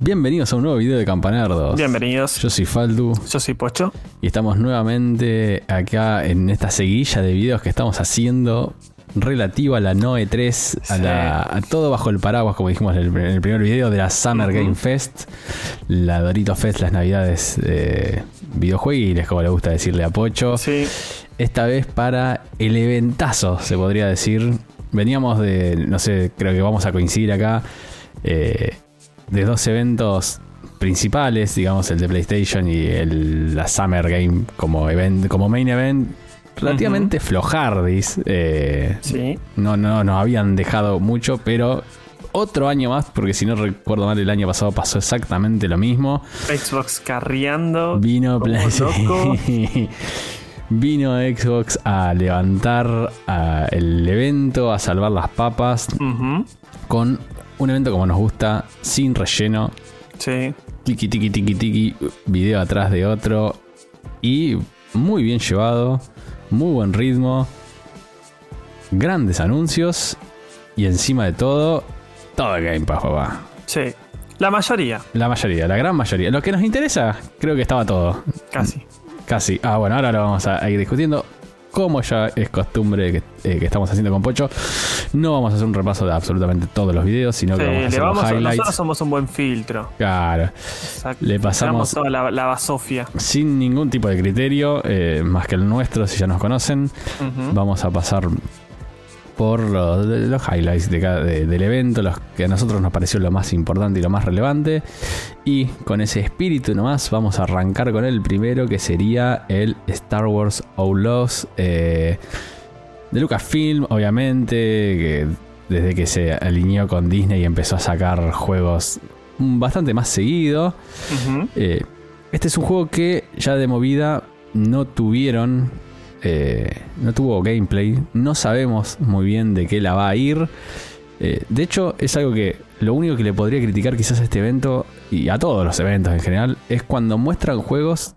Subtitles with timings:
[0.00, 1.76] Bienvenidos a un nuevo video de Campanardos.
[1.76, 2.38] Bienvenidos.
[2.40, 3.92] Yo soy Faldu Yo soy Pocho.
[4.20, 8.74] y estamos nuevamente acá en esta seguilla de videos que estamos haciendo
[9.16, 11.02] relativa a la Noe 3, a, Sí.
[11.02, 13.96] la- a todo bajo el paraguas, como dijimos en el, en el primer video, de
[13.98, 15.28] la Summer Game Fest,
[15.88, 18.22] la Dorito Fest, las navidades eh,
[18.54, 20.56] videojueguiles, como le gusta decirle a Pocho.
[20.58, 20.86] Sí.
[21.38, 24.52] Esta vez para el eventazo, se podría decir.
[24.92, 27.62] Veníamos de, no sé, creo que vamos a coincidir acá,
[28.24, 28.74] eh,
[29.30, 30.40] de dos eventos
[30.78, 36.08] principales, digamos, el de PlayStation y el, la Summer Game como, event, como main event,
[36.56, 38.20] relativamente flojardis.
[38.24, 39.38] eh, Sí.
[39.56, 41.82] no, no nos habían dejado mucho, pero
[42.32, 46.22] otro año más, porque si no recuerdo mal, el año pasado pasó exactamente lo mismo.
[46.46, 47.98] Xbox carriando.
[47.98, 49.34] Vino como Play- loco.
[50.70, 56.44] Vino Xbox a levantar a el evento, a salvar las papas Ujú.
[56.88, 57.18] con
[57.58, 59.70] un evento como nos gusta, sin relleno,
[60.18, 60.54] Sí.
[60.84, 61.94] tiki tiki tiki tiki,
[62.26, 63.54] video atrás de otro
[64.20, 64.56] y
[64.94, 66.00] muy bien llevado,
[66.50, 67.46] muy buen ritmo,
[68.90, 70.16] grandes anuncios
[70.76, 71.84] y encima de todo,
[72.34, 73.40] todo el Game Pass, papá.
[73.66, 73.80] Sí.
[74.38, 76.30] La mayoría, La mayoría, la gran mayoría.
[76.30, 78.22] Lo que nos interesa, creo que estaba todo.
[78.52, 78.80] casi.
[79.26, 79.60] Casi.
[79.64, 81.24] Ah, bueno, ahora lo vamos a, a ir discutiendo.
[81.78, 84.50] Como ya es costumbre que, eh, que estamos haciendo con Pocho,
[85.12, 87.84] no vamos a hacer un repaso de absolutamente todos los videos, sino Sí, que vamos
[87.84, 88.56] a hacer vamos los a- highlights.
[88.56, 89.88] nosotros somos un buen filtro.
[89.96, 90.42] Claro.
[90.44, 91.24] Exacto.
[91.24, 93.06] Le pasamos- toda la, la basofia.
[93.16, 96.90] Sin ningún tipo de criterio, eh, más que el nuestro, si ya nos conocen.
[97.52, 98.26] Vamos a pasar
[99.38, 103.20] por los, los highlights de cada- de- del evento, los que a nosotros nos pareció
[103.20, 104.82] lo más importante y lo más relevante.
[105.44, 110.26] Y con ese espíritu nomás vamos a arrancar con el primero, que sería el Star
[110.26, 112.18] Wars Outlaws eh,
[113.12, 115.26] de Lucasfilm, obviamente, que
[115.68, 118.98] desde que se alineó con Disney y empezó a sacar juegos
[119.38, 120.74] bastante más seguido.
[121.54, 121.82] Eh,
[122.32, 125.70] este es un juego que ya de movida no tuvieron.
[126.22, 126.70] Eh,
[127.02, 127.98] no tuvo gameplay.
[128.14, 130.48] No sabemos muy bien de qué la va a ir.
[131.20, 134.38] Eh, de hecho, es algo que lo único que le podría criticar quizás a este
[134.38, 138.14] evento y a todos los eventos en general es cuando muestran juegos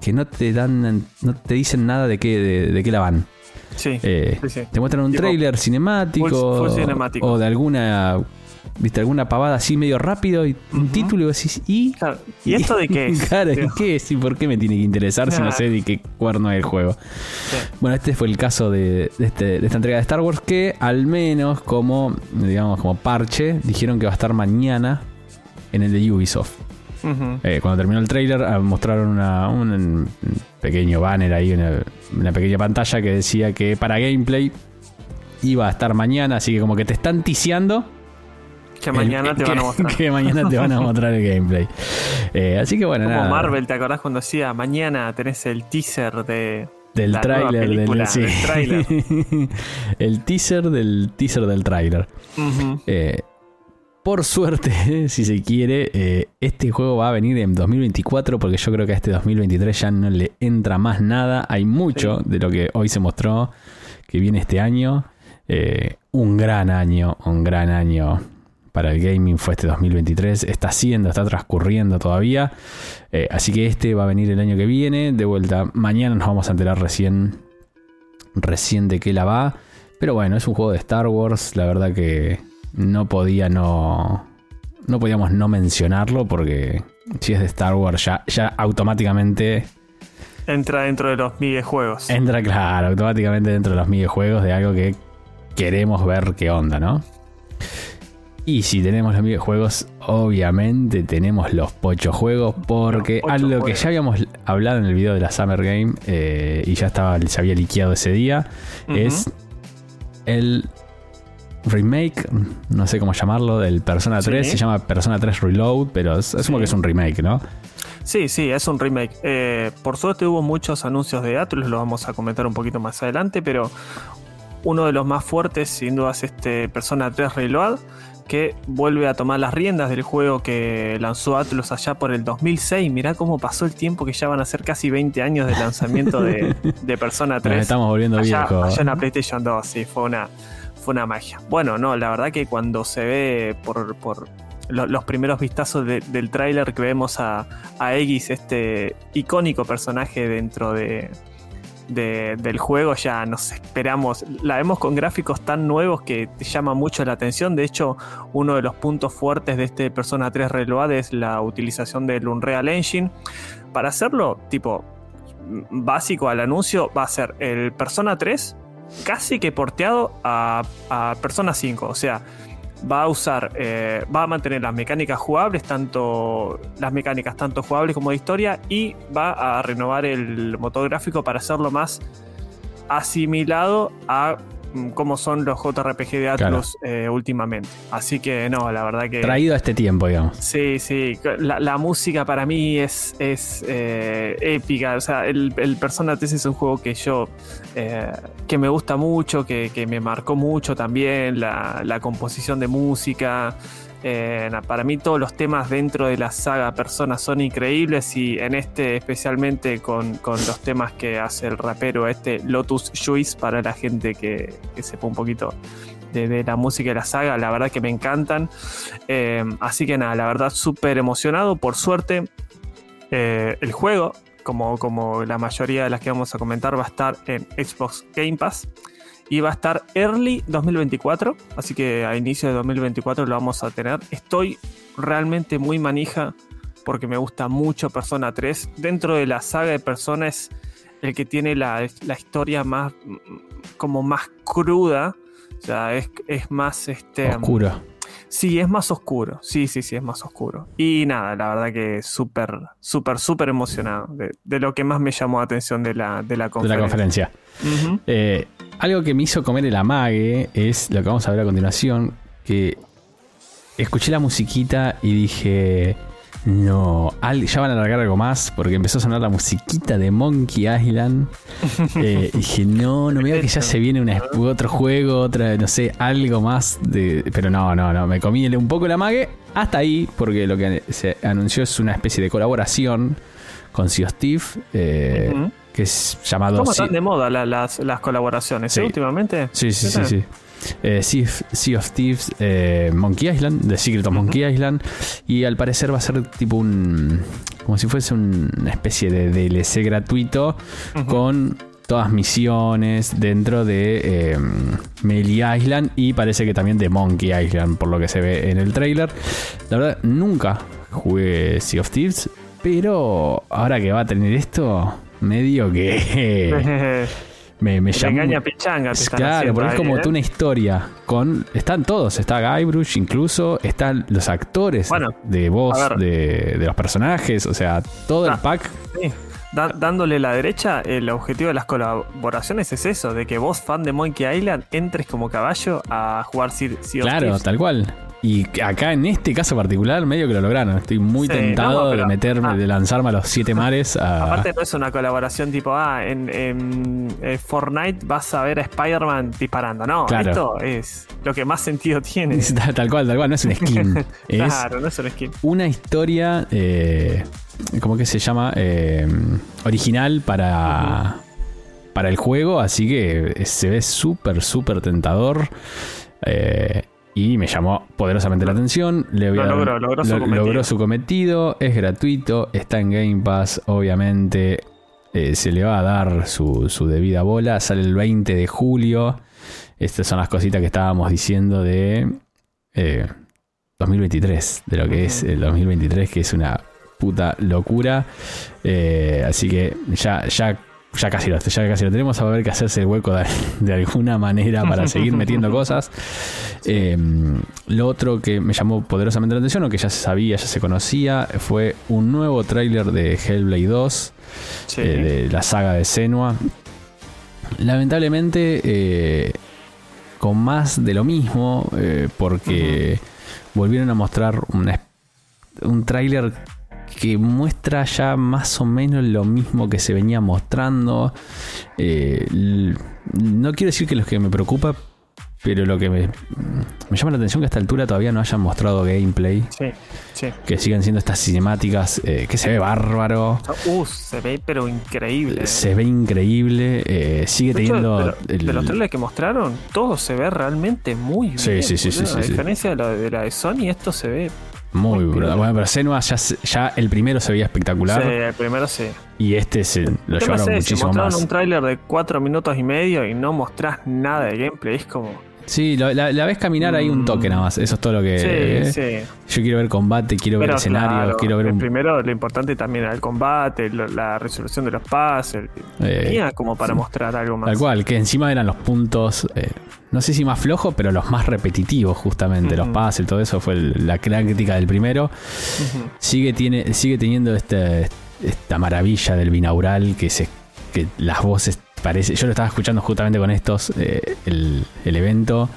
[0.00, 3.26] que no te dan, no te dicen nada de qué, de, de qué la van.
[3.76, 3.98] Sí.
[4.02, 4.60] Eh, Sí, sí.
[4.70, 7.26] te muestran un Tipo, trailer cinemático, full- full cinemático.
[7.26, 8.18] o de alguna,
[8.78, 11.92] viste, alguna pavada así medio rápido y un título y vos decís, ¿y?
[11.92, 12.18] Claro.
[12.44, 13.22] ¿Y esto de qué es?
[13.28, 14.10] Claro, ¿y ¿qué es?
[14.10, 16.64] ¿Y por qué me tiene que interesar si no sé de qué cuerno es el
[16.64, 16.92] juego?
[16.92, 17.56] sí.
[17.80, 20.74] Bueno, este fue el caso de, de este- de esta entrega de Star Wars que
[20.80, 25.02] al menos como, digamos, como parche, dijeron que va a estar mañana
[25.72, 26.52] en el de Ubisoft.
[27.42, 30.08] Eh, cuando terminó el trailer ah, mostraron una- un
[30.62, 31.82] pequeño banner ahí, una,
[32.18, 34.50] una pequeña pantalla que decía que para gameplay
[35.42, 37.84] iba a estar mañana, así que como que te están ticiando
[38.84, 39.92] Que mañana el- te van a mostrar.
[39.96, 41.68] Que mañana te van a mostrar el gameplay.
[42.32, 43.28] Eh, así que bueno, Como nada.
[43.30, 48.20] Marvel, ¿te acordás cuando decía mañana tenés el teaser de Del tráiler, del, sí.
[48.20, 48.86] del tráiler?
[49.98, 52.06] el teaser del teaser del tráiler.
[52.86, 53.20] Eh,
[54.02, 58.70] por suerte, si se quiere, eh, este juego va a venir en 2024 porque yo
[58.72, 61.46] creo que a este 2023 ya no le entra más nada.
[61.48, 63.50] Hay mucho de lo que hoy se mostró
[64.06, 65.04] que viene este año.
[65.48, 68.20] Eh, un gran año, un gran año
[68.74, 70.42] para el gaming fue este 2023.
[70.42, 72.50] Está siendo, está transcurriendo todavía.
[73.12, 75.12] Eh, así que este va a venir el año que viene.
[75.12, 77.36] De vuelta, mañana nos vamos a enterar recién,
[78.34, 79.54] recién de qué la va.
[80.00, 81.54] Pero bueno, es un juego de Star Wars.
[81.54, 82.40] La verdad que
[82.72, 84.26] no podía no.
[84.88, 86.82] No podíamos no mencionarlo porque
[87.20, 89.66] si es de Star Wars ya, ya automáticamente
[90.48, 92.10] Entra dentro de los videojuegos.
[92.10, 94.96] entra, claro, automáticamente dentro de los videojuegos de algo que
[95.54, 97.02] queremos ver qué onda, ¿no?
[98.46, 103.86] Y si tenemos los videojuegos, obviamente tenemos los pocho juegos, porque pocho algo que ya
[103.88, 107.54] habíamos hablado en el video de la Summer Game eh, y ya estaba, se había
[107.54, 108.46] liqueado ese día,
[108.88, 109.30] es
[110.26, 110.68] el
[111.64, 112.28] remake,
[112.68, 114.52] no sé cómo llamarlo, del Persona 3, Sí.
[114.52, 116.54] se llama Persona 3 Reload, pero asumo Sí.
[116.58, 117.40] que es un remake, ¿no?
[118.02, 119.12] Sí, sí, es un remake.
[119.22, 123.02] Eh, por suerte hubo muchos anuncios de Atlus, lo vamos a comentar un poquito más
[123.02, 123.70] adelante, pero
[124.64, 127.78] uno de los más fuertes sin duda es este Persona 3 Reload,
[128.26, 132.90] que vuelve a tomar las riendas del juego que lanzó Atlus allá por el 2006.
[132.90, 136.22] Mirá cómo pasó el tiempo que ya van a ser casi 20 años de lanzamiento
[136.22, 137.54] de, de Persona 3.
[137.56, 138.66] Nos estamos volviendo allá, viejos.
[138.72, 140.28] allá en la PlayStation 2, sí, fue una,
[140.82, 141.40] fue una magia.
[141.50, 144.26] Bueno, no, la verdad que cuando se ve por, por
[144.68, 147.40] lo- los primeros vistazos de- del tráiler que vemos a,
[147.78, 151.10] a Aegis, este icónico personaje dentro de,
[151.88, 154.24] de- del juego ya nos esperamos.
[154.42, 157.56] La vemos con gráficos tan nuevos que te llama mucho la atención.
[157.56, 157.96] De hecho,
[158.32, 162.68] uno de los puntos fuertes de este Persona 3 Reload es la utilización del Unreal
[162.68, 163.10] Engine.
[163.72, 164.84] Para hacerlo, tipo
[165.70, 168.56] básico al anuncio, va a ser el Persona 3
[169.04, 171.86] casi que porteado a, a Persona 5.
[171.86, 172.22] O sea,
[172.90, 177.94] va a usar, eh, va a mantener las mecánicas jugables, tanto las mecánicas tanto jugables
[177.94, 182.00] como de historia, y va a renovar el motor gráfico para hacerlo más
[182.88, 184.36] asimilado a
[184.94, 187.68] cómo son los JRPG de Atlus eh, últimamente.
[187.90, 189.20] Así que no, la verdad que.
[189.20, 190.36] Traído a este tiempo, digamos.
[190.38, 191.18] Sí, sí.
[191.38, 194.96] La, la música para mí es, es eh, épica.
[194.96, 197.28] O sea, el, el Persona 3 es un juego que yo.
[197.74, 198.12] eh,
[198.46, 201.40] que me gusta mucho, que, que me marcó mucho también.
[201.40, 203.56] La, la composición de música.
[204.06, 208.14] Eh, para mí, todos los temas dentro de la saga Persona son increíbles.
[208.16, 213.34] Y en este, especialmente con, con los temas que hace el rapero, este Lotus Juice,
[213.36, 214.52] para la gente que,
[214.82, 215.54] sepa un poquito
[216.12, 218.50] de, de la música de la saga, la verdad que me encantan.
[219.08, 221.56] Eh, así que nada, la verdad súper emocionado.
[221.56, 222.24] Por suerte,
[223.10, 224.12] eh, el juego,
[224.42, 228.04] como, como la mayoría de las que vamos a comentar, va a estar en Xbox
[228.14, 228.68] Game Pass.
[229.34, 231.36] Y va a estar early 2024.
[231.56, 233.98] Así que a inicio de 2024 lo vamos a tener.
[234.12, 234.58] Estoy
[234.96, 236.36] realmente muy manija
[236.84, 238.70] porque me gusta mucho Persona 3.
[238.76, 240.50] Dentro de la saga de Persona es
[241.02, 242.92] el que tiene la, la historia más
[243.76, 245.16] como más cruda.
[245.58, 247.34] O sea, es, es más este.
[247.34, 247.82] Oscuro.
[248.28, 249.40] Sí, es más oscuro.
[249.42, 250.68] Sí, sí, sí, es más oscuro.
[250.76, 255.10] Y nada, la verdad que súper, súper, súper emocionado de, de lo que más me
[255.10, 256.76] llamó la atención de la, de la De conferencia.
[256.76, 257.30] la conferencia.
[258.06, 258.46] Eh,
[258.78, 262.14] algo que me hizo comer el amague es lo que vamos a ver a continuación.
[262.44, 262.76] Que
[263.78, 265.96] escuché la musiquita y dije.
[266.46, 270.68] No, ya van a alargar algo más porque empezó a sonar la musiquita de Monkey
[270.68, 271.26] Island.
[271.96, 275.56] Eh, y dije, no, no me diga que ya se viene una- otro juego, otra,
[275.56, 276.78] no sé, algo más.
[276.86, 279.30] De, pero no, no, no, me comí un poco el amague.
[279.54, 283.16] Hasta ahí, porque lo que se anunció es una especie de colaboración
[283.72, 285.32] con Sea Thieves, eh.
[285.74, 288.80] Que es llamado ¿Cómo están de moda la- las, las colaboraciones Sí.
[288.80, 289.48] eh, últimamente?
[289.52, 290.24] Sí, sí, sí, sí.
[290.82, 294.82] Eh, sea, of, Sea of Thieves, eh, Monkey Island, The Secret of Monkey Island.
[295.26, 297.20] Y al parecer va a ser tipo un.
[297.66, 300.56] como si fuese un- una especie de DLC gratuito
[301.06, 304.00] con todas misiones dentro de
[304.32, 304.38] eh,
[305.02, 308.56] Melee Island y parece que también de Monkey Island, por lo que se ve en
[308.58, 309.10] el trailer.
[309.70, 310.60] La verdad, nunca
[310.90, 312.30] jugué Sea of Thieves,
[312.62, 314.94] pero ahora que va a tener esto,
[315.24, 317.06] medio que
[317.60, 318.10] me, me llamó.
[318.22, 318.92] engaña pichanga.
[318.92, 320.00] te están Claro, porque es como ¿eh?
[320.02, 321.46] tú una historia con.
[321.54, 327.46] Están todos, está Guybrush incluso, están los actores Bueno, de voz de, de los personajes,
[327.46, 328.40] o sea, todo el Ah.
[328.42, 328.70] pack.
[329.00, 329.12] Sí.
[329.52, 333.84] Da- dándole la derecha, el objetivo de las colaboraciones es eso, de que vos, fan
[333.84, 337.42] de Monkey Island, entres como caballo a jugar Sea of Claro, Thieves.
[337.44, 337.94] tal cual.
[338.24, 340.78] Y acá en este caso particular, medio que lo lograron.
[340.78, 342.56] Estoy muy Sí, tentado no, de meterme, ah.
[342.56, 344.24] de lanzarme a los siete mares a.
[344.24, 348.62] Aparte no es una colaboración tipo, ah, en, en, eh, Fortnite vas a ver a
[348.62, 349.84] Spider-Man disparando.
[349.86, 350.30] No, Claro.
[350.30, 352.38] esto es lo que más sentido tiene.
[352.54, 353.98] Tal, tal cual, tal cual, no es un skin.
[354.28, 355.30] es Claro, no es un skin.
[355.42, 357.24] una historia, eh,
[357.80, 358.54] ¿cómo que se llama?
[358.56, 359.06] Eh,
[359.66, 361.16] original para,
[361.92, 365.46] para el juego, así que se ve súper, súper tentador.
[366.24, 369.06] eh, y me llamó poderosamente la atención.
[369.12, 370.44] Le voy Lo a dar- logró, logró su cometido.
[370.44, 374.60] logró su cometido, es gratuito, está en Game Pass, obviamente.
[375.16, 377.60] eh, se le va a dar su, su debida bola.
[377.60, 379.20] Sale el 20 de julio.
[379.78, 382.08] Estas son las cositas que estábamos diciendo de
[382.74, 383.06] eh,
[383.78, 386.58] 2023, de lo que es el 2023, que es una
[386.98, 388.06] puta locura.
[388.64, 390.58] Eh, así que ya, ya,
[390.96, 392.20] ya, casi lo, ya casi lo tenemos.
[392.20, 393.24] A ver que hacerse el hueco de,
[393.60, 395.90] de alguna manera para seguir metiendo cosas.
[396.64, 396.96] Eh,
[397.66, 400.60] lo otro que me llamó poderosamente la atención, o que ya se sabía, ya se
[400.60, 404.12] conocía, fue un nuevo tráiler de Hellblade 2
[404.66, 404.80] Sí.
[404.80, 404.84] eh,
[405.24, 406.34] de la saga de Senua.
[407.58, 409.32] Lamentablemente, eh,
[410.18, 412.98] con más de lo mismo, eh, porque
[413.54, 414.80] volvieron a mostrar una-
[415.62, 416.32] un tráiler
[416.94, 421.12] que muestra ya más o menos lo mismo que se venía mostrando.
[421.78, 422.26] Eh,
[423.12, 424.74] no quiero decir que lo que me preocupa,
[425.42, 426.08] pero lo que me,
[426.88, 429.66] me llama la atención que a esta altura todavía no hayan mostrado gameplay, Sí,
[430.14, 430.28] sí.
[430.46, 433.38] que sigan siendo estas cinemáticas eh, que se ve bárbaro.
[433.66, 435.46] Uh, se ve pero increíble.
[435.46, 436.82] Se ve increíble.
[436.86, 437.98] eh, sigue De hecho, teniendo.
[438.26, 441.38] de, el- de los trailers que mostraron, todo se ve realmente muy bien.
[441.38, 442.30] Sí, sí, sí, sí, sí, A sí.
[442.30, 444.30] diferencia de la de, la de Sony, esto se ve
[444.74, 445.38] Muy brutal.
[445.38, 448.02] Bueno, pero Senua ya, ya el primero se veía espectacular.
[448.02, 448.88] Sí, el primero sí.
[449.18, 451.22] Y este se lo llevaron sé, si muchísimo mostraron más.
[451.22, 455.12] un tráiler de 4 minutos y medio y no mostrás nada de gameplay, es como...
[455.46, 457.58] Sí, lo- la, la ves caminar ahí un toque nada más.
[457.58, 458.18] Eso es todo lo que.
[458.18, 458.26] Sí,
[458.80, 459.34] eh, sí.
[459.36, 461.58] Yo quiero ver combate, quiero ver escenarios, claro, quiero ver un.
[461.58, 465.50] primero lo importante también era el combate, lo- la resolución de los puzzles.
[465.80, 467.48] Eh, Tenía como para mostrar algo más.
[467.50, 469.50] Tal cual, que encima eran los puntos, eh,
[469.90, 472.74] no sé si más flojos, pero los más repetitivos justamente, los Ujú.
[472.74, 475.10] puzzles, todo eso fue el- la crítica del primero.
[475.98, 477.88] Sigue, tiene, sigue teniendo este,
[478.22, 480.28] esta maravilla del binaural que, se,
[480.72, 482.16] que las voces parece.
[482.16, 485.48] Yo lo estaba escuchando justamente con estos, eh, el, el evento,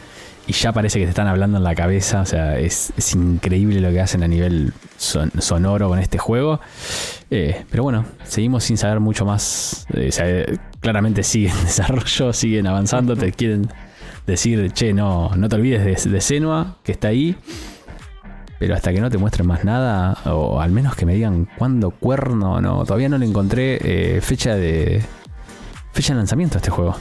[0.46, 2.22] y ya parece que te están hablando en la cabeza.
[2.22, 6.60] O sea, es, es increíble lo que hacen a nivel son- sonoro con este juego.
[7.32, 9.88] Eh, pero bueno, seguimos sin saber mucho más.
[9.94, 10.46] Eh, o sea,
[10.80, 13.70] claramente siguen en desarrollo, siguen avanzando, te quieren
[14.28, 17.36] decir, che, no, no te olvides de, de Senua, que está ahí.
[18.60, 21.92] Pero hasta que no te muestren más nada, o al menos que me digan cuándo
[21.92, 25.04] cuerno, no, todavía no le encontré eh, fecha de
[25.98, 26.96] fecha de lanzamiento a este juego.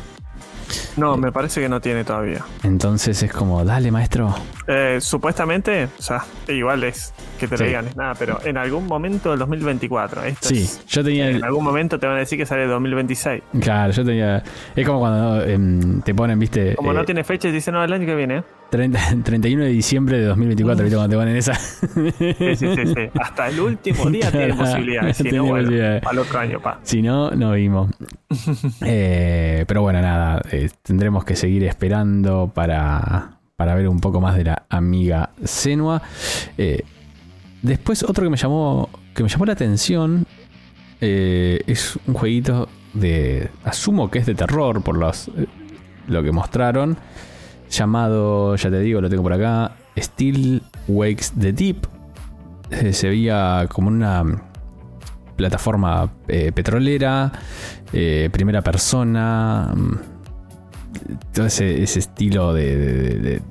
[0.97, 2.43] No, me parece que no tiene todavía.
[2.63, 4.35] Entonces es como, dale maestro.
[4.67, 7.63] Eh, supuestamente, o sea, igual es que te Sí.
[7.63, 10.25] lo digan, es nada, pero en algún momento del 2024.
[10.25, 12.67] Esto Sí, es- yo tenía el, en algún momento te van a decir que sale
[12.67, 13.43] 2026.
[13.61, 14.43] Claro, yo tenía.
[14.75, 16.75] Es como cuando em, te ponen, viste.
[16.77, 18.43] Como eh, no tiene fecha, dicen no, el año que viene.
[18.71, 20.97] 30 31 de diciembre de 2024, ¿viste?
[20.97, 21.55] Cuando te ponen esa.
[21.55, 23.11] Sí, sí, sí, sí.
[23.21, 25.17] Hasta el último día tiene posibilidades.
[25.19, 26.81] Si no, bueno, al otro año, pa.
[26.83, 27.91] Si no, no vimos.
[28.83, 30.43] Eh, pero bueno, nada.
[30.51, 36.03] eh, tendremos que seguir esperando para, para ver un poco más de la amiga Senua.
[36.59, 36.83] Eh,
[37.63, 38.89] después, otro que me llamó.
[39.15, 40.27] Que me llamó la atención.
[41.01, 43.51] eh, es un jueguito de.
[43.65, 44.99] Asumo que es de terror por
[45.37, 45.47] eh,
[46.09, 46.97] lo que mostraron.
[47.71, 49.77] Llamado, ya te digo, lo tengo por acá.
[49.97, 51.87] Still Wakes the Deep.
[52.71, 54.25] Eh, se veía como una
[55.37, 57.31] plataforma petrolera,
[58.33, 59.97] primera persona, mm,
[61.35, 63.43] todo ese, estilo de-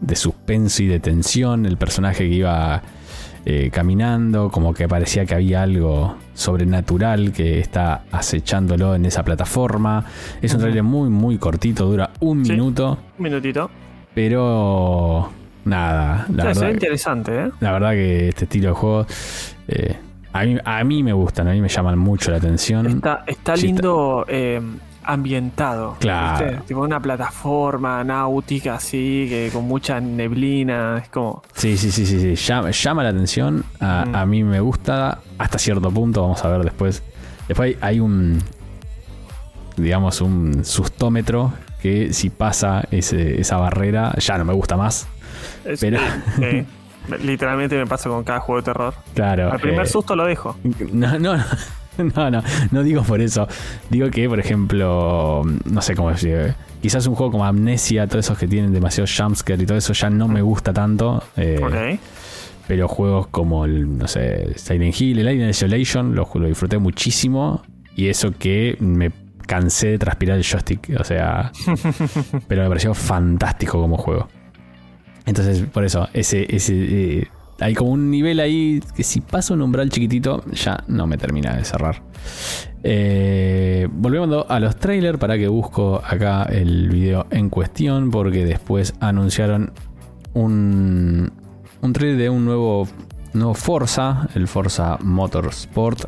[0.00, 2.82] de suspenso y de tensión, el personaje que iba
[3.48, 10.04] eh, caminando, como que parecía que había algo sobrenatural que está acechándolo en esa plataforma.
[10.42, 12.52] Es un trailer muy, muy cortito, dura un Sí.
[12.52, 13.70] minuto, Un minutito.
[14.14, 15.30] pero
[15.64, 17.50] nada, la Sí, se verdad ve interesante, ¿eh?
[17.60, 19.06] la verdad que este estilo de juego
[19.68, 19.96] eh,
[20.32, 22.86] a, mí, a mí me gustan, a mí me llaman mucho la atención.
[22.86, 24.60] Está, está Sí, lindo eh,
[25.06, 25.96] ambientado.
[26.00, 26.44] Claro.
[26.46, 26.60] ¿viste?
[26.66, 30.98] Tipo una plataforma náutica así, que con mucha neblina.
[31.02, 31.42] Es como.
[31.54, 32.34] Sí, sí, sí, sí, sí.
[32.34, 33.64] Llama, llama la atención.
[33.80, 34.14] A, Mm.
[34.16, 36.22] a mí me gusta hasta cierto punto.
[36.22, 37.02] Vamos a ver después.
[37.48, 38.40] Después hay, hay un,
[39.76, 45.06] digamos, un sustómetro que si pasa ese- esa barrera ya no me gusta más.
[45.64, 45.98] es- Pero-
[46.40, 46.64] eh,
[47.22, 48.94] literalmente me pasa con cada juego de terror.
[49.14, 49.52] Claro.
[49.52, 50.56] Al primer eh, susto lo dejo.
[50.92, 51.44] No, no, no.
[52.16, 53.48] No, no, no digo por eso.
[53.90, 56.54] Digo que, por ejemplo, no sé cómo decir.
[56.82, 60.10] Quizás un juego como Amnesia, todos esos que tienen demasiado jumpscare y todo eso ya
[60.10, 61.22] no me gusta tanto.
[61.36, 61.98] eh.
[62.68, 67.62] Pero juegos como el, no sé, Silent Hill, el Alien Isolation, lo, lo disfruté muchísimo.
[67.94, 69.10] Y eso que me
[69.46, 70.90] cansé de transpirar el joystick.
[70.98, 71.52] O sea,
[72.48, 74.28] pero me pareció fantástico como juego.
[75.24, 77.28] Entonces, por eso, ese, ese eh,
[77.60, 81.56] hay como un nivel ahí que si paso un umbral chiquitito, ya no me termina
[81.56, 82.02] de cerrar.
[82.82, 88.94] Eh, volviendo a los trailers, para que busco acá el video en cuestión, porque después
[89.00, 89.72] anunciaron
[90.34, 91.32] un,
[91.80, 92.86] un trailer de un nuevo,
[93.32, 96.04] nuevo Forza, el Forza Motorsport,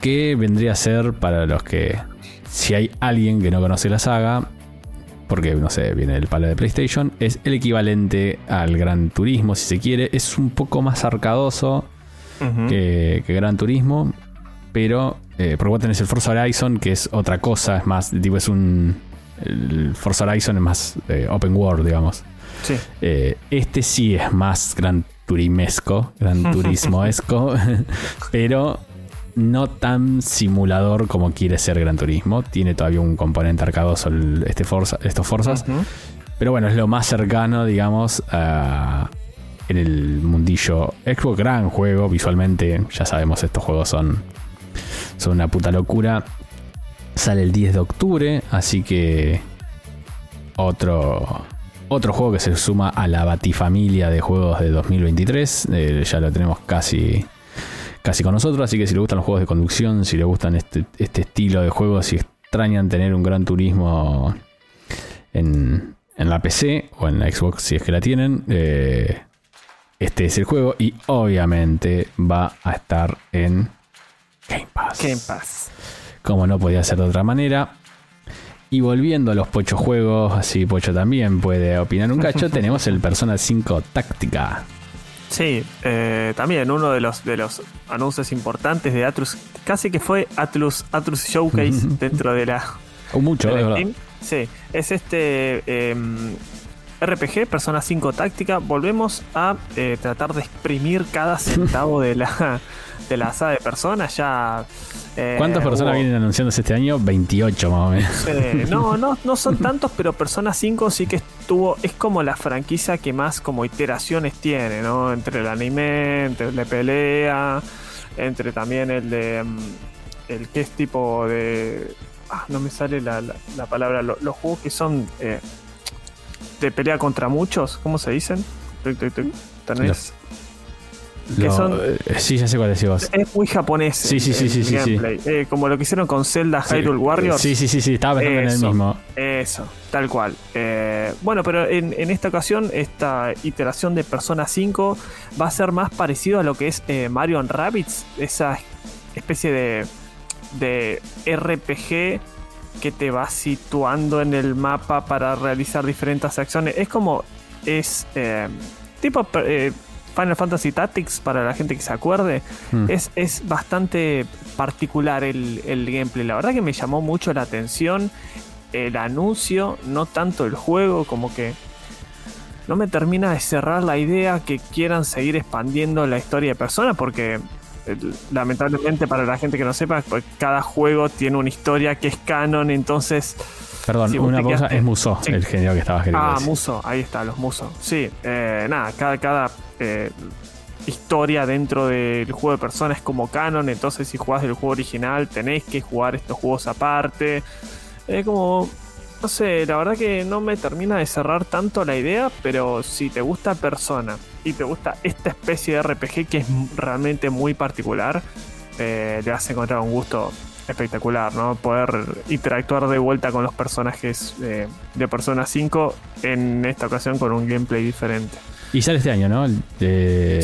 [0.00, 1.98] que vendría a ser para los que,
[2.48, 4.48] si hay alguien que no conoce la saga,
[5.28, 9.64] porque no sé, viene del palo de PlayStation, es el equivalente al Gran Turismo, si
[9.66, 10.10] se quiere.
[10.12, 11.84] Es un poco más arcadoso
[12.68, 14.12] que Gran Turismo,
[14.72, 18.36] pero eh, porque vos tenés el Forza Horizon, que es otra cosa, es más, tipo,
[18.36, 18.96] es un.
[19.44, 22.22] El Forza Horizon es más eh, open world, digamos.
[22.62, 22.76] Sí.
[23.00, 27.54] Eh, este sí es más Gran Turimesco, Gran Turismoesco,
[28.30, 28.78] pero
[29.34, 32.42] no tan simulador como quiere ser Gran Turismo.
[32.42, 35.64] Tiene todavía un componente arcadoso el- este Forza, estos Forzas.
[36.38, 39.08] Pero bueno, es lo más cercano, digamos, a-
[39.68, 41.38] en el mundillo Xbox.
[41.38, 44.22] Gran juego, visualmente, ya sabemos, estos juegos son,
[45.16, 46.24] son una puta locura.
[47.14, 49.40] Sale el 10 de octubre, así que
[50.56, 51.44] otro,
[51.88, 55.68] otro juego que se suma a la batifamilia de juegos de 2023.
[55.72, 57.24] Eh, ya lo tenemos casi,
[58.02, 60.56] casi con nosotros, así que si les gustan los juegos de conducción, si les gustan
[60.56, 64.34] este, este estilo de juegos, si extrañan tener un gran turismo
[65.32, 69.22] en, en la PC o en la Xbox si es que la tienen, eh,
[69.98, 73.68] este es el juego y obviamente va a estar en
[74.48, 75.00] Game Pass.
[75.00, 75.70] Game Pass.
[76.22, 77.74] Como no podía ser de otra manera.
[78.68, 83.00] Y volviendo a los Pocho juegos, así Pocho también puede opinar un cacho, tenemos el
[83.00, 84.64] Persona 5 Táctica.
[85.32, 90.28] Sí, eh, también uno de los, de los anuncios importantes de Atlus, casi que fue
[90.36, 92.62] Atlus, Atlus Showcase dentro de la...
[93.14, 93.92] O mucho, de de la verdad.
[94.20, 96.34] Sí, es este em,
[97.04, 98.58] RPG, Persona 5 Táctica.
[98.58, 102.60] Volvemos a eh, tratar de exprimir cada centavo de la,
[103.08, 104.06] de la saga de Persona.
[104.08, 104.64] Ya,
[105.16, 106.98] eh, ¿Cuántas personas hubo- vienen anunciándose este año?
[106.98, 108.26] 28 más o menos.
[108.28, 111.76] eh, no, no, no son tantos, pero Persona 5 sí que estuvo.
[111.82, 115.12] Es como la franquicia que más como iteraciones tiene, ¿no?
[115.12, 117.60] Entre el anime, entre el de pelea,
[118.16, 119.42] entre también el de.
[119.44, 119.58] mm,
[120.28, 121.94] El que es tipo de.
[122.30, 124.00] Ah, no me sale la, la- la palabra.
[124.02, 125.06] Lo- los juegos que son
[126.62, 128.42] de pelea contra muchos, ¿cómo se dicen?
[128.84, 129.26] Tuc, tuc, tuc.
[129.66, 130.12] Tenés-
[131.38, 133.08] que son- eh, sí, ya sé cuál decís vos.
[133.12, 133.96] Es muy japonés.
[133.96, 134.98] Sí, sí, sí, sí, sí, sí.
[135.24, 137.40] Eh, como lo que hicieron con Zelda Hyrule Warriors.
[137.40, 138.96] Sí, sí, sí, sí, estaba pensando en el mismo.
[139.14, 140.34] Eso, tal cual.
[140.52, 144.98] Eh, bueno, pero en, en esta ocasión, esta iteración de Persona 5
[145.40, 148.58] va a ser más parecido a lo que es eh, Mario and Rabbids, esa
[149.14, 149.86] especie de,
[150.58, 152.20] de RPG
[152.80, 156.74] que te va situando en el mapa para realizar diferentes acciones.
[156.76, 157.24] Es como.
[157.64, 158.48] Es eh,
[159.00, 159.72] tipo eh,
[160.16, 162.42] Final Fantasy Tactics, para la gente que se acuerde.
[162.72, 162.90] Hmm.
[162.90, 164.26] Es, es bastante
[164.56, 166.26] particular el, el gameplay.
[166.26, 168.10] La verdad que me llamó mucho la atención
[168.72, 171.54] el anuncio, no tanto el juego, como que
[172.68, 176.94] no me termina de cerrar la idea que quieran seguir expandiendo la historia de Persona,
[176.94, 177.40] porque
[178.32, 182.16] lamentablemente para la gente que no sepa, pues, cada juego tiene una historia que es
[182.16, 183.36] canon, entonces...
[183.86, 185.32] Perdón, si una quedaste- Es Musou, Sí.
[185.32, 186.48] el género que estabas queriendo Ah, decir.
[186.48, 187.72] Muso, ahí está, los Muso.
[187.80, 190.10] Sí, eh, nada, cada, cada eh,
[190.86, 195.26] historia dentro del juego de Persona es como canon, entonces si jugás del juego original
[195.28, 197.42] tenés que jugar estos juegos aparte.
[198.06, 198.68] Es como,
[199.20, 203.10] no sé, la verdad que no me termina de cerrar tanto la idea, pero si
[203.10, 206.46] te gusta Persona y te gusta esta especie de RPG que es
[206.76, 208.22] realmente muy particular,
[208.78, 210.32] eh, le vas a encontrar un gusto
[210.68, 211.54] espectacular, ¿no?
[211.56, 217.32] Poder interactuar de vuelta con los personajes eh, de Persona 5, en esta ocasión con
[217.32, 218.36] un gameplay diferente.
[218.72, 219.46] Y sale este año, ¿no?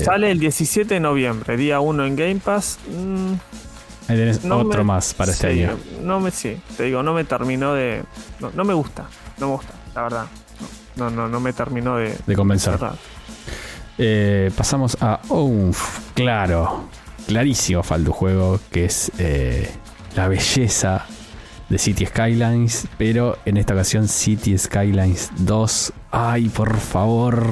[0.05, 2.79] Sale el 17 de noviembre, día 1 en Game Pass.
[2.91, 3.33] Mm,
[4.09, 5.77] ahí tenés no otro me- más para este sí, año.
[6.03, 8.03] No me, sí, te digo, no me terminó de.
[8.41, 9.07] No, no me gusta,
[9.39, 10.27] no me gusta, la verdad.
[10.97, 12.15] No, no, no me terminó de.
[12.27, 12.77] De convencer.
[13.99, 16.13] Eh, pasamos a Oomph.
[16.15, 16.85] Claro,
[17.27, 19.69] clarísimo falta juego que es eh,
[20.15, 21.05] la belleza
[21.69, 25.93] de City Skylines, pero en esta ocasión City Skylines 2.
[26.11, 27.45] Ay, por favor,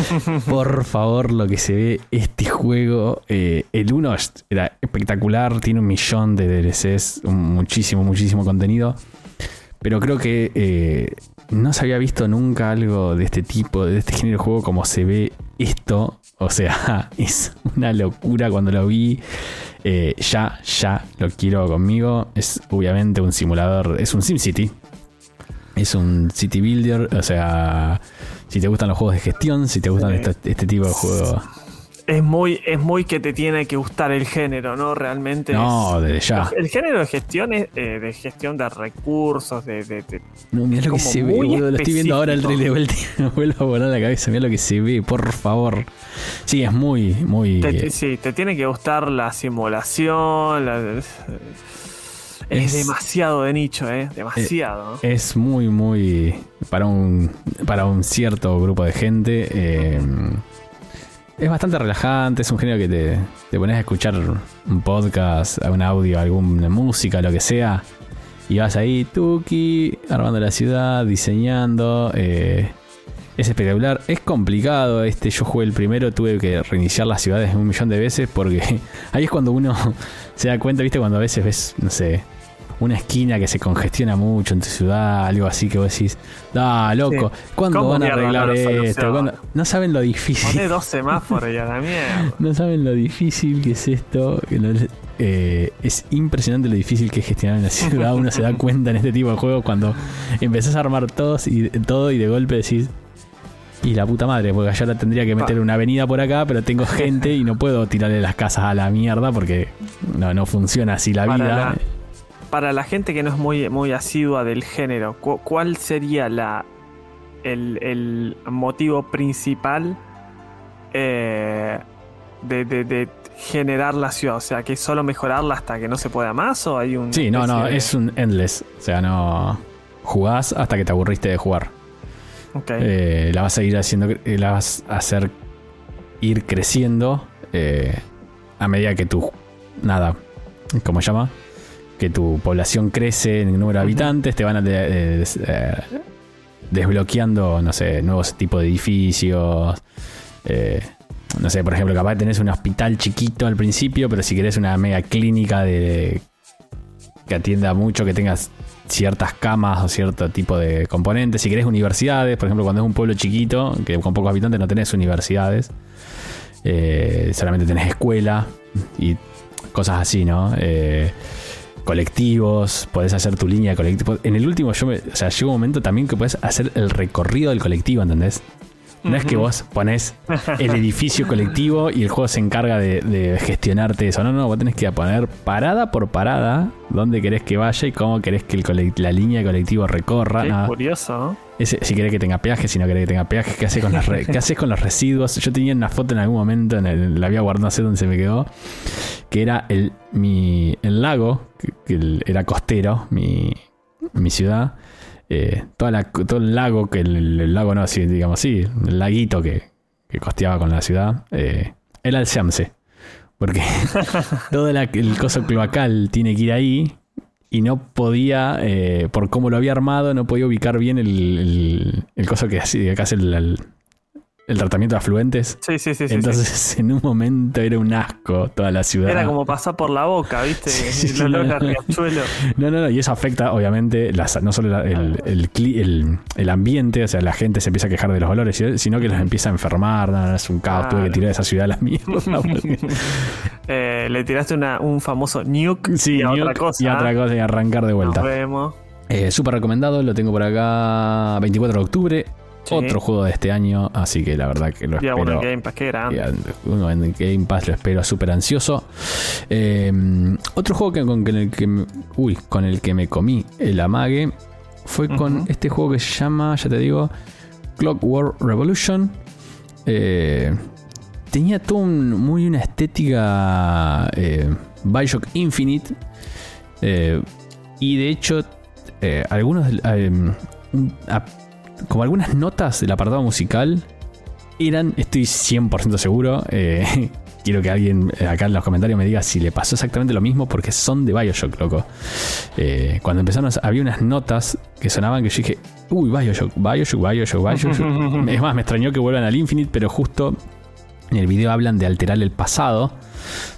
[0.48, 3.22] por favor, lo que se ve este juego.
[3.28, 4.16] eh, el 1
[4.50, 8.94] era espectacular, tiene un millón de DLCs, un- muchísimo, muchísimo contenido.
[9.78, 10.52] Pero creo que
[11.50, 14.84] no se había visto nunca algo de este tipo, de este género de juego como
[14.84, 16.20] se ve esto.
[16.38, 19.20] O sea, es una locura cuando lo vi.
[19.84, 22.28] Eh, ya, ya lo quiero conmigo.
[22.34, 24.70] Es obviamente un simulador, es un SimCity.
[25.74, 27.08] Es un City Builder.
[27.16, 28.00] O sea,
[28.48, 30.30] si te gustan los juegos de gestión, si te gustan Sí.
[30.30, 31.42] este, este tipo de juegos.
[32.04, 34.94] Es muy, es muy que te tiene que gustar el género, ¿no?
[34.94, 35.52] Realmente.
[35.52, 36.50] No, es- desde ya.
[36.56, 40.84] El género de gestión es eh, de gestión de recursos, de, de- de- No, mirá
[40.86, 41.70] lo que se ve, boludo.
[41.70, 44.30] Lo estoy viendo ahora el trailer de vuelta me vuelvo a volar la cabeza.
[44.32, 45.84] Mirá lo que se ve, por favor.
[46.44, 47.60] Sí, es muy, muy.
[47.60, 50.64] Te, eh, sí, te tiene que gustar la simulación.
[50.66, 51.06] la- es,
[52.50, 54.08] Es- demasiado de nicho, ¿eh?
[54.14, 54.98] Demasiado.
[55.02, 56.34] Es muy, muy.
[56.68, 57.30] Para un,
[57.64, 59.48] para un cierto grupo de gente.
[59.52, 60.00] eh,
[61.42, 62.42] es bastante relajante.
[62.42, 63.18] Es un género que te,
[63.50, 67.82] te pones a escuchar un podcast, un audio, alguna música, lo que sea.
[68.48, 72.12] Y vas ahí, Tuki, armando la ciudad, diseñando.
[72.14, 72.70] eh,
[73.36, 74.00] es espectacular.
[74.06, 75.30] Es complicado este.
[75.30, 78.80] Yo jugué el primero, tuve que reiniciar las ciudades un millón de veces porque
[79.12, 79.74] ahí es cuando uno
[80.36, 82.22] se da cuenta, viste, cuando a veces ves, no sé,
[82.84, 86.18] una esquina que se congestiona mucho en tu ciudad, algo así que vos decís,
[86.52, 89.10] da, loco, ¿cuándo ¿Cómo van a arreglar esto?
[89.12, 89.32] ¿Cuándo?
[89.54, 90.68] No saben lo Poné difícil.
[90.68, 92.32] dos semáforos y a la mierda.
[92.38, 94.40] No saben lo difícil que es esto.
[94.48, 98.14] que no les- eh, es impresionante lo difícil que es gestionar en la ciudad.
[98.14, 99.94] Uno se da cuenta en este tipo de juegos cuando
[100.40, 102.88] empezás a armar todos y, todo y de golpe decís.
[103.84, 106.62] Y la puta madre, porque allá la tendría que meter una avenida por acá, pero
[106.62, 109.68] tengo gente y no puedo tirarle las casas a la mierda porque
[110.16, 111.74] no, no funciona así la Para vida.
[112.52, 116.66] Para la gente que no es muy, muy asidua del género, cu- ¿cuál sería la
[117.44, 119.96] el, el motivo principal
[120.92, 121.78] eh,
[122.42, 124.36] de, de- de generar la ciudad?
[124.36, 127.10] O sea, que solo mejorarla hasta que no se pueda más o hay un...
[127.14, 128.62] Sí, no, no, de- es un endless.
[128.78, 129.58] O sea, no.
[130.02, 131.70] Jugás hasta que te aburriste de jugar.
[132.52, 132.70] Ok.
[132.70, 135.30] Eh, la vas a ir haciendo, eh, la vas a hacer
[136.20, 137.96] ir creciendo eh,
[138.58, 139.30] a medida que tu,
[139.82, 140.14] nada,
[140.84, 141.30] ¿cómo se llama?
[142.02, 145.72] Que tu población crece en el número de habitantes, te van a eh, des- eh,
[146.68, 149.80] desbloqueando, no sé, nuevos tipos de edificios.
[150.44, 150.80] eh,
[151.40, 154.76] no sé, por ejemplo, capaz tenés un hospital chiquito al principio, pero si querés una
[154.76, 156.20] mega clínica de
[157.28, 158.50] que atienda mucho, que tengas
[158.88, 161.40] ciertas camas o cierto tipo de componentes.
[161.40, 164.66] Si querés universidades, por ejemplo, cuando es un pueblo chiquito, que con pocos habitantes no
[164.66, 165.70] tenés universidades,
[166.64, 168.44] eh, solamente tenés escuela
[168.98, 169.16] y
[169.72, 170.52] cosas así, ¿no?
[170.58, 171.12] Eh,
[171.84, 174.18] colectivos, podés hacer tu línea de colectivo.
[174.22, 176.90] En el último, yo me, o sea, llega un momento también que podés hacer el
[176.90, 178.42] recorrido del colectivo, ¿entendés?
[179.04, 180.14] No es que vos ponés
[180.60, 184.22] el edificio colectivo y el juego se encarga de, de gestionarte eso.
[184.22, 188.20] No, no, vos tenés que poner parada por parada dónde querés que vaya y cómo
[188.20, 190.42] querés que el la línea de colectivo recorra.
[190.42, 190.66] Qué nada.
[190.68, 191.18] curioso.
[191.18, 191.36] ¿no?
[191.58, 193.92] Ese- si querés que tenga peaje, si no querés que tenga peaje, ¿qué haces con,
[193.92, 195.34] las re- ¿qué haces con los residuos?
[195.36, 197.96] Yo tenía una foto en algún momento, en el- la había guardado, no sé dónde
[197.98, 198.46] se me quedó,
[199.30, 203.52] que era el, mi, el lago, que, que el- era costero, mi,
[204.12, 204.74] mi ciudad.
[205.34, 209.70] Eh, todo el lago, que el, lago no, sí, digamos sí, el laguito que,
[210.08, 212.72] que costeaba con la ciudad, eh, el Seamse.
[213.38, 213.62] Porque
[214.50, 216.98] todo el coso cloacal tiene que ir ahí
[217.48, 222.04] y no podía, eh, por cómo lo había armado, no podía ubicar bien el, el,
[222.14, 223.56] el coso que hace, que el,
[224.52, 225.58] el- tratamiento de afluentes.
[225.60, 226.08] Sí, sí, sí.
[226.08, 226.80] sí, Entonces, sí.
[226.80, 229.10] en un momento era un asco toda la ciudad.
[229.10, 230.70] Era como pasar por la boca, ¿viste?
[230.92, 231.58] Sí, sí, el olor no.
[231.58, 232.20] riachuelo.
[232.56, 236.18] No, no, no, y eso afecta, obviamente, las- no solo la- el, el, cli- el-
[236.36, 239.08] el ambiente, o sea, la gente se empieza a quejar de los olores, sino que
[239.08, 240.10] los empieza a enfermar.
[240.10, 242.24] No, es un caos, tuve que tirar esa ciudad a las mierdas.
[242.24, 242.78] porque-
[243.68, 246.82] Eh, le tiraste una- un famoso nuke sí, y a otra cosa.
[246.82, 248.22] y a otra cosa, y arrancar de Nos vuelta.
[248.22, 248.74] vemos.
[249.08, 252.26] Eh, Súper recomendado, lo tengo por acá 24 de octubre.
[252.80, 252.86] Sí.
[252.86, 255.32] Otro juego de este año, así que la verdad que lo uno espero.
[255.32, 256.22] en Game Pass, qué grande.
[256.66, 258.84] Uno en Game Pass lo espero súper ansioso.
[259.50, 259.92] Eh,
[260.54, 261.84] otro juego que, con, el que me,
[262.16, 264.30] uy, con el que me comí el amague
[264.84, 267.10] fue con este juego que se llama, ya te digo,
[267.78, 269.10] Clockwork Revolution.
[269.86, 270.54] Eh,
[271.30, 274.48] tenía todo un- muy una estética eh,
[274.84, 275.94] Bioshock Infinite.
[276.80, 277.22] Eh,
[277.80, 278.44] y de hecho,
[279.00, 279.66] eh, algunos
[281.08, 281.24] a-
[281.88, 283.82] como algunas notas del apartado musical
[284.58, 286.44] eran, estoy 100% seguro.
[286.50, 287.10] eh,
[287.44, 290.20] quiero que alguien eh, acá en los comentarios me diga si le pasó exactamente lo
[290.20, 291.84] mismo, porque son de Bioshock, loco.
[292.56, 295.58] Eh, cuando empezaron, había unas notas que sonaban que yo dije,
[295.90, 298.28] uy, Bioshock, Bioshock, Bioshock, Bioshock.
[298.28, 300.36] es más, me extrañó que vuelvan al Infinite, pero justo
[301.10, 302.92] en el video hablan de alterar el pasado.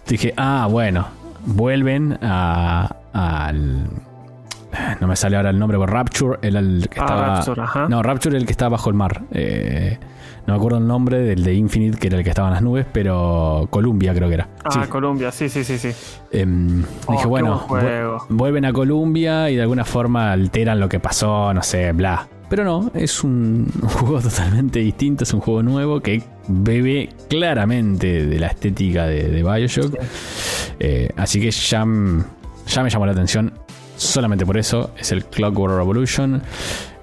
[0.08, 1.06] Dije, ah, bueno,
[1.46, 3.86] vuelven a, al.
[5.00, 7.34] No me sale ahora el nombre, pero Rapture era el que Ah, estaba.
[7.36, 7.88] Rapture, ajá.
[7.88, 9.22] No, Rapture era el que estaba bajo el mar.
[9.32, 9.98] Eh,
[10.46, 12.62] no me acuerdo el nombre del de Infinite, que era el que estaba en las
[12.62, 14.48] nubes, pero Columbia creo que era.
[14.64, 14.80] Ah, Sí.
[14.90, 15.90] Colombia, sí, sí, sí, sí.
[16.32, 17.66] Em, Oh, dije, bueno,
[18.28, 22.26] vuelven a Columbia y de alguna forma alteran lo que pasó, no sé, bla.
[22.50, 28.26] Pero no, es un, un juego totalmente distinto, es un juego nuevo que bebe claramente
[28.26, 29.94] de la estética de, de Bioshock.
[30.78, 31.78] Eh, así que ya,
[32.66, 33.52] ya me llamó la atención
[34.06, 34.90] solamente por eso.
[34.98, 36.42] Es el Clockwork Revolution.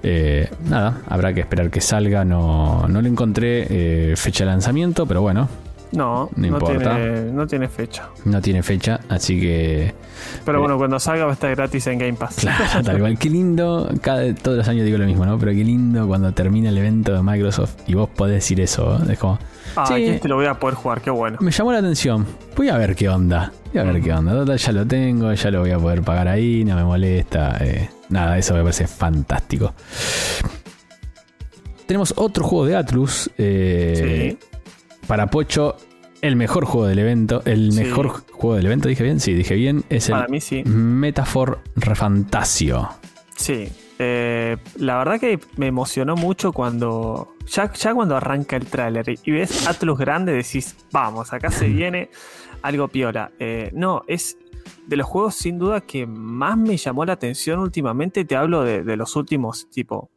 [0.04, 2.26] Eh, nada, habrá que esperar que salga.
[2.26, 3.68] No, no le encontré
[4.12, 5.48] eh, fecha de lanzamiento, pero bueno,
[5.94, 6.96] No, No importa.
[6.96, 8.08] tiene, no tiene fecha.
[8.24, 9.94] no tiene fecha, así que
[10.46, 10.62] Pero Eh.
[10.62, 12.36] bueno, cuando salga va a estar gratis en Game Pass.
[12.38, 13.18] Claro, tal cual.
[13.20, 15.38] Qué lindo, cada, todos los años digo lo mismo, ¿no?
[15.38, 18.98] Pero qué lindo cuando termina el evento de Microsoft y vos podés decir eso.
[19.04, 19.14] ¿eh?
[19.14, 19.38] Es como,
[19.76, 20.06] Ah, Sí.
[20.06, 21.38] este lo voy a poder jugar, qué bueno.
[21.42, 22.26] me llamó la atención.
[22.56, 23.52] Voy a ver qué onda.
[23.74, 24.32] Voy a ver qué onda.
[24.34, 27.58] Total, ya lo tengo, ya lo voy a poder pagar ahí, no me molesta.
[27.62, 29.74] eh, nada, eso me parece fantástico.
[31.86, 33.30] Tenemos otro juego de Atlus.
[33.38, 34.48] eh, Sí.
[35.12, 35.76] Para Pocho,
[36.22, 37.42] el mejor juego del evento.
[37.44, 37.84] El Sí.
[37.84, 39.20] mejor juego del evento, dije bien.
[39.20, 39.84] Sí, dije bien.
[39.90, 40.64] Es el Para mí sí.
[40.64, 42.88] Metaphor Refantasio.
[43.36, 43.68] Sí.
[44.00, 47.36] Eh, la verdad que me emocionó mucho cuando.
[47.48, 51.68] Ya, ya cuando arranca el tráiler y- y ves Atlus grande, decís, vamos, acá se
[51.68, 52.10] viene
[52.62, 53.32] algo piola.
[53.38, 54.38] Eh, no, es
[54.88, 58.24] de los juegos sin duda que más me llamó la atención últimamente.
[58.24, 60.10] Te hablo de, de los últimos, tipo,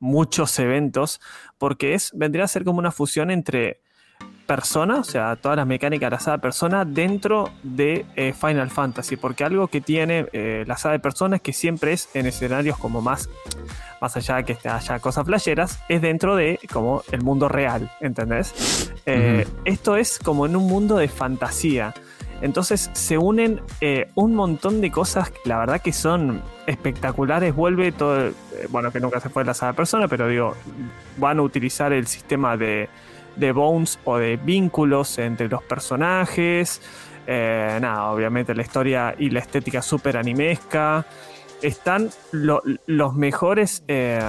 [0.00, 1.18] muchos eventos,
[1.56, 3.80] porque es, vendría a ser como una fusión entre
[4.46, 9.16] persona, o sea, todas las mecánicas de la saga persona dentro de eh, Final Fantasy,
[9.16, 12.78] porque algo que tiene eh, la saga de persona es que siempre es en escenarios
[12.78, 13.28] como más,
[14.00, 18.92] más allá de que haya cosas flasheras, es dentro de como el mundo real, ¿entendés?
[19.06, 21.94] Eh, esto es como en un mundo de fantasía.
[22.40, 23.62] Entonces se unen
[24.16, 27.54] un montón de cosas, la verdad que son espectaculares.
[27.54, 28.32] Vuelve todo,
[28.68, 30.54] bueno, que nunca se fue la saga persona, pero digo,
[31.16, 32.90] van a utilizar el sistema de
[33.36, 36.80] de bones o de vínculos entre los personajes.
[37.26, 41.06] Eh, nada, obviamente la historia y la estética súper animesca.
[41.62, 43.82] Están los mejores.
[43.88, 44.20] Eh,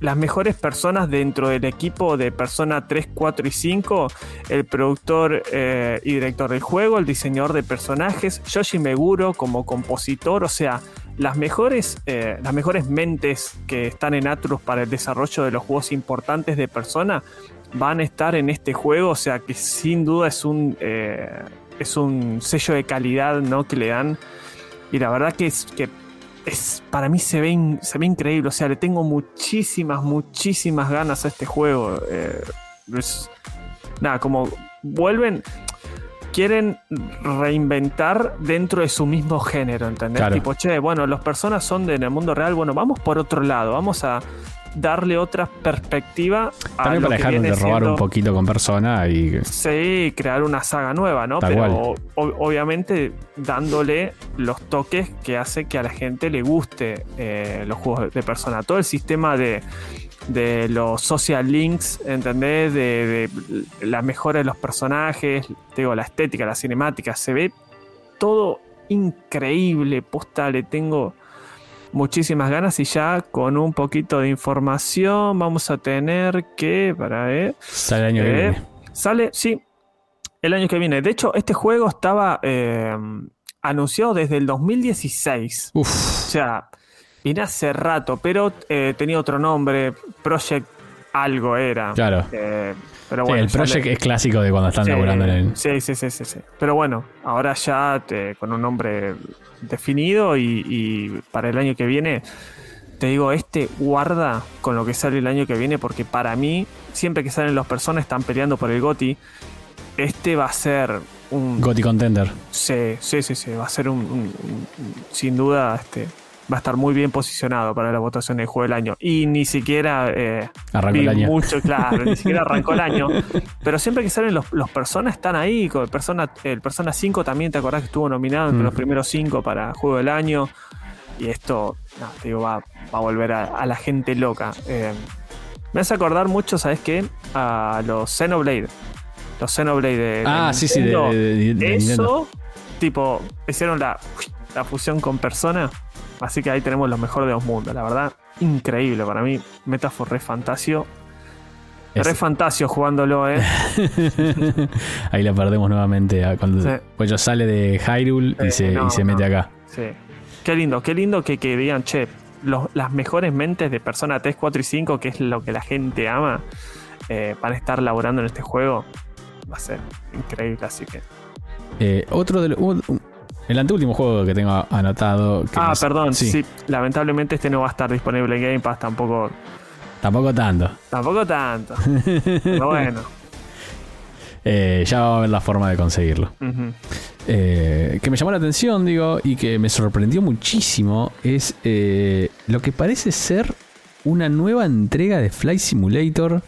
[0.00, 4.08] las mejores personas dentro del equipo de Persona 3, 4 y 5,
[4.48, 10.42] el productor eh, y director del juego, el diseñador de personajes, Yoshi Meguro como compositor,
[10.42, 10.80] o sea,
[11.18, 15.92] las mejores, las mejores mentes que están en Atlus para el desarrollo de los juegos
[15.92, 17.22] importantes de Persona
[17.74, 21.42] van a estar en este juego, o sea que sin duda es un, eh,
[21.78, 23.64] es un sello de calidad ¿no?
[23.64, 24.18] que le dan.
[24.92, 25.88] Y la verdad que es que
[26.46, 31.24] es, para mí se ve, se ve increíble, o sea, le tengo muchísimas, muchísimas ganas
[31.24, 32.00] a este juego.
[32.10, 32.42] Eh,
[34.00, 34.48] nada, como
[34.82, 35.42] vuelven,
[36.32, 36.78] quieren
[37.22, 40.32] reinventar dentro de su mismo género, ¿entendés?
[40.32, 43.42] Tipo, che, bueno, las personas son de, en el mundo real, bueno, vamos por otro
[43.42, 44.20] lado, vamos a
[44.74, 49.40] darle otra perspectiva a También para dejar de robar un poquito con persona y.
[49.44, 51.40] Sí, crear una saga nueva, ¿no?
[51.40, 57.78] Pero obviamente dándole los toques que hace que a la gente le guste eh, los
[57.78, 58.62] juegos de persona.
[58.62, 59.62] Todo el sistema de,
[60.32, 62.72] de los social links, ¿entendés?
[62.72, 63.28] De,
[63.80, 67.52] de la mejora de los personajes, digo, la estética, la cinemática, se ve
[68.18, 70.02] todo increíble.
[70.02, 71.14] Posta, le tengo
[71.92, 77.56] muchísimas ganas y ya con un poquito de información vamos a tener que, para ver,
[77.60, 78.62] sale el año que viene.
[78.92, 79.62] Sale, sí,
[80.42, 81.02] el año que viene.
[81.02, 82.96] De hecho, este juego estaba eh,
[83.62, 85.72] anunciado desde el 2016.
[85.74, 86.70] O sea,
[87.22, 90.66] viene hace rato, pero eh, tenía otro nombre, Project
[91.12, 91.92] algo era.
[91.92, 92.24] Claro.
[92.32, 92.74] Eh,
[93.08, 95.56] pero el Project es clásico de cuando están laburando en el.
[95.56, 98.02] Sí, sí, sí, sí, Pero bueno, ahora ya
[98.38, 99.14] con un nombre
[99.62, 102.22] definido y, para el año que viene,
[102.98, 106.66] te digo, este guarda con lo que sale el año que viene, porque para mí,
[106.92, 109.16] siempre que salen los personas están peleando por el GOTI.
[109.96, 111.00] Este va a ser
[111.32, 111.60] un.
[111.60, 112.30] GOTI Contender.
[112.52, 113.50] Sí, sí, sí, sí.
[113.50, 114.32] Va a ser un
[115.10, 116.06] sin duda este,
[116.50, 118.96] va a estar muy bien posicionado para la votación del juego del año.
[118.98, 121.26] Y ni siquiera eh, arrancó el año.
[121.26, 123.08] mucho, claro, ni siquiera arrancó el año.
[123.62, 125.70] Pero siempre que salen los, personas están ahí.
[125.72, 128.66] el Persona, el Persona 5 también, ¿te acordás que estuvo nominado entre mm.
[128.66, 130.48] los primeros 5 para juego del año?
[131.18, 131.76] Y esto,
[132.24, 134.52] digo, va, a volver a, la gente loca.
[134.66, 134.92] Eh,
[135.72, 137.04] me hace acordar mucho, ¿sabes qué?
[137.34, 138.68] A los Xenoblade.
[139.38, 140.24] Los Xenoblade de.
[140.26, 142.26] Ah, sí, sí, de, Eso,
[142.78, 144.00] tipo, hicieron la,
[144.54, 145.70] la fusión con Persona.
[146.20, 147.74] Así que ahí tenemos lo mejor de los mundos.
[147.74, 149.40] La verdad, increíble para mí.
[149.66, 150.86] Metafor re fantasio.
[151.94, 153.42] Re fantasio jugándolo, ¿eh?
[155.10, 156.24] ahí la perdemos nuevamente.
[156.24, 159.50] Ah, cuando pues sale de Hyrule y, se, mete acá.
[159.66, 159.88] Sí.
[160.44, 162.06] Qué lindo, qué lindo que, que digan, che,
[162.74, 166.08] las mejores mentes de Persona 3, 4 y 5, que es lo que la gente
[166.08, 166.40] ama,
[167.08, 168.84] eh, van a estar laborando en este juego.
[169.50, 169.80] Va a ser
[170.14, 171.00] increíble, así que.
[171.80, 172.58] Eh, otro de los,
[173.48, 175.44] el anteúltimo juego que tengo anotado.
[175.56, 176.44] ah, perdón, sí.
[176.68, 179.30] Lamentablemente este no va a estar disponible en Game Pass tampoco.
[180.00, 180.70] Tampoco tanto.
[180.88, 181.74] Tampoco tanto.
[182.44, 183.00] Pero bueno.
[184.44, 186.32] Eh, ya va a haber la forma de conseguirlo.
[187.26, 192.60] Eh, que me llamó la atención, digo, y que me sorprendió muchísimo es eh, lo
[192.60, 193.54] que parece ser
[194.04, 196.42] una nueva entrega de Flight Simulator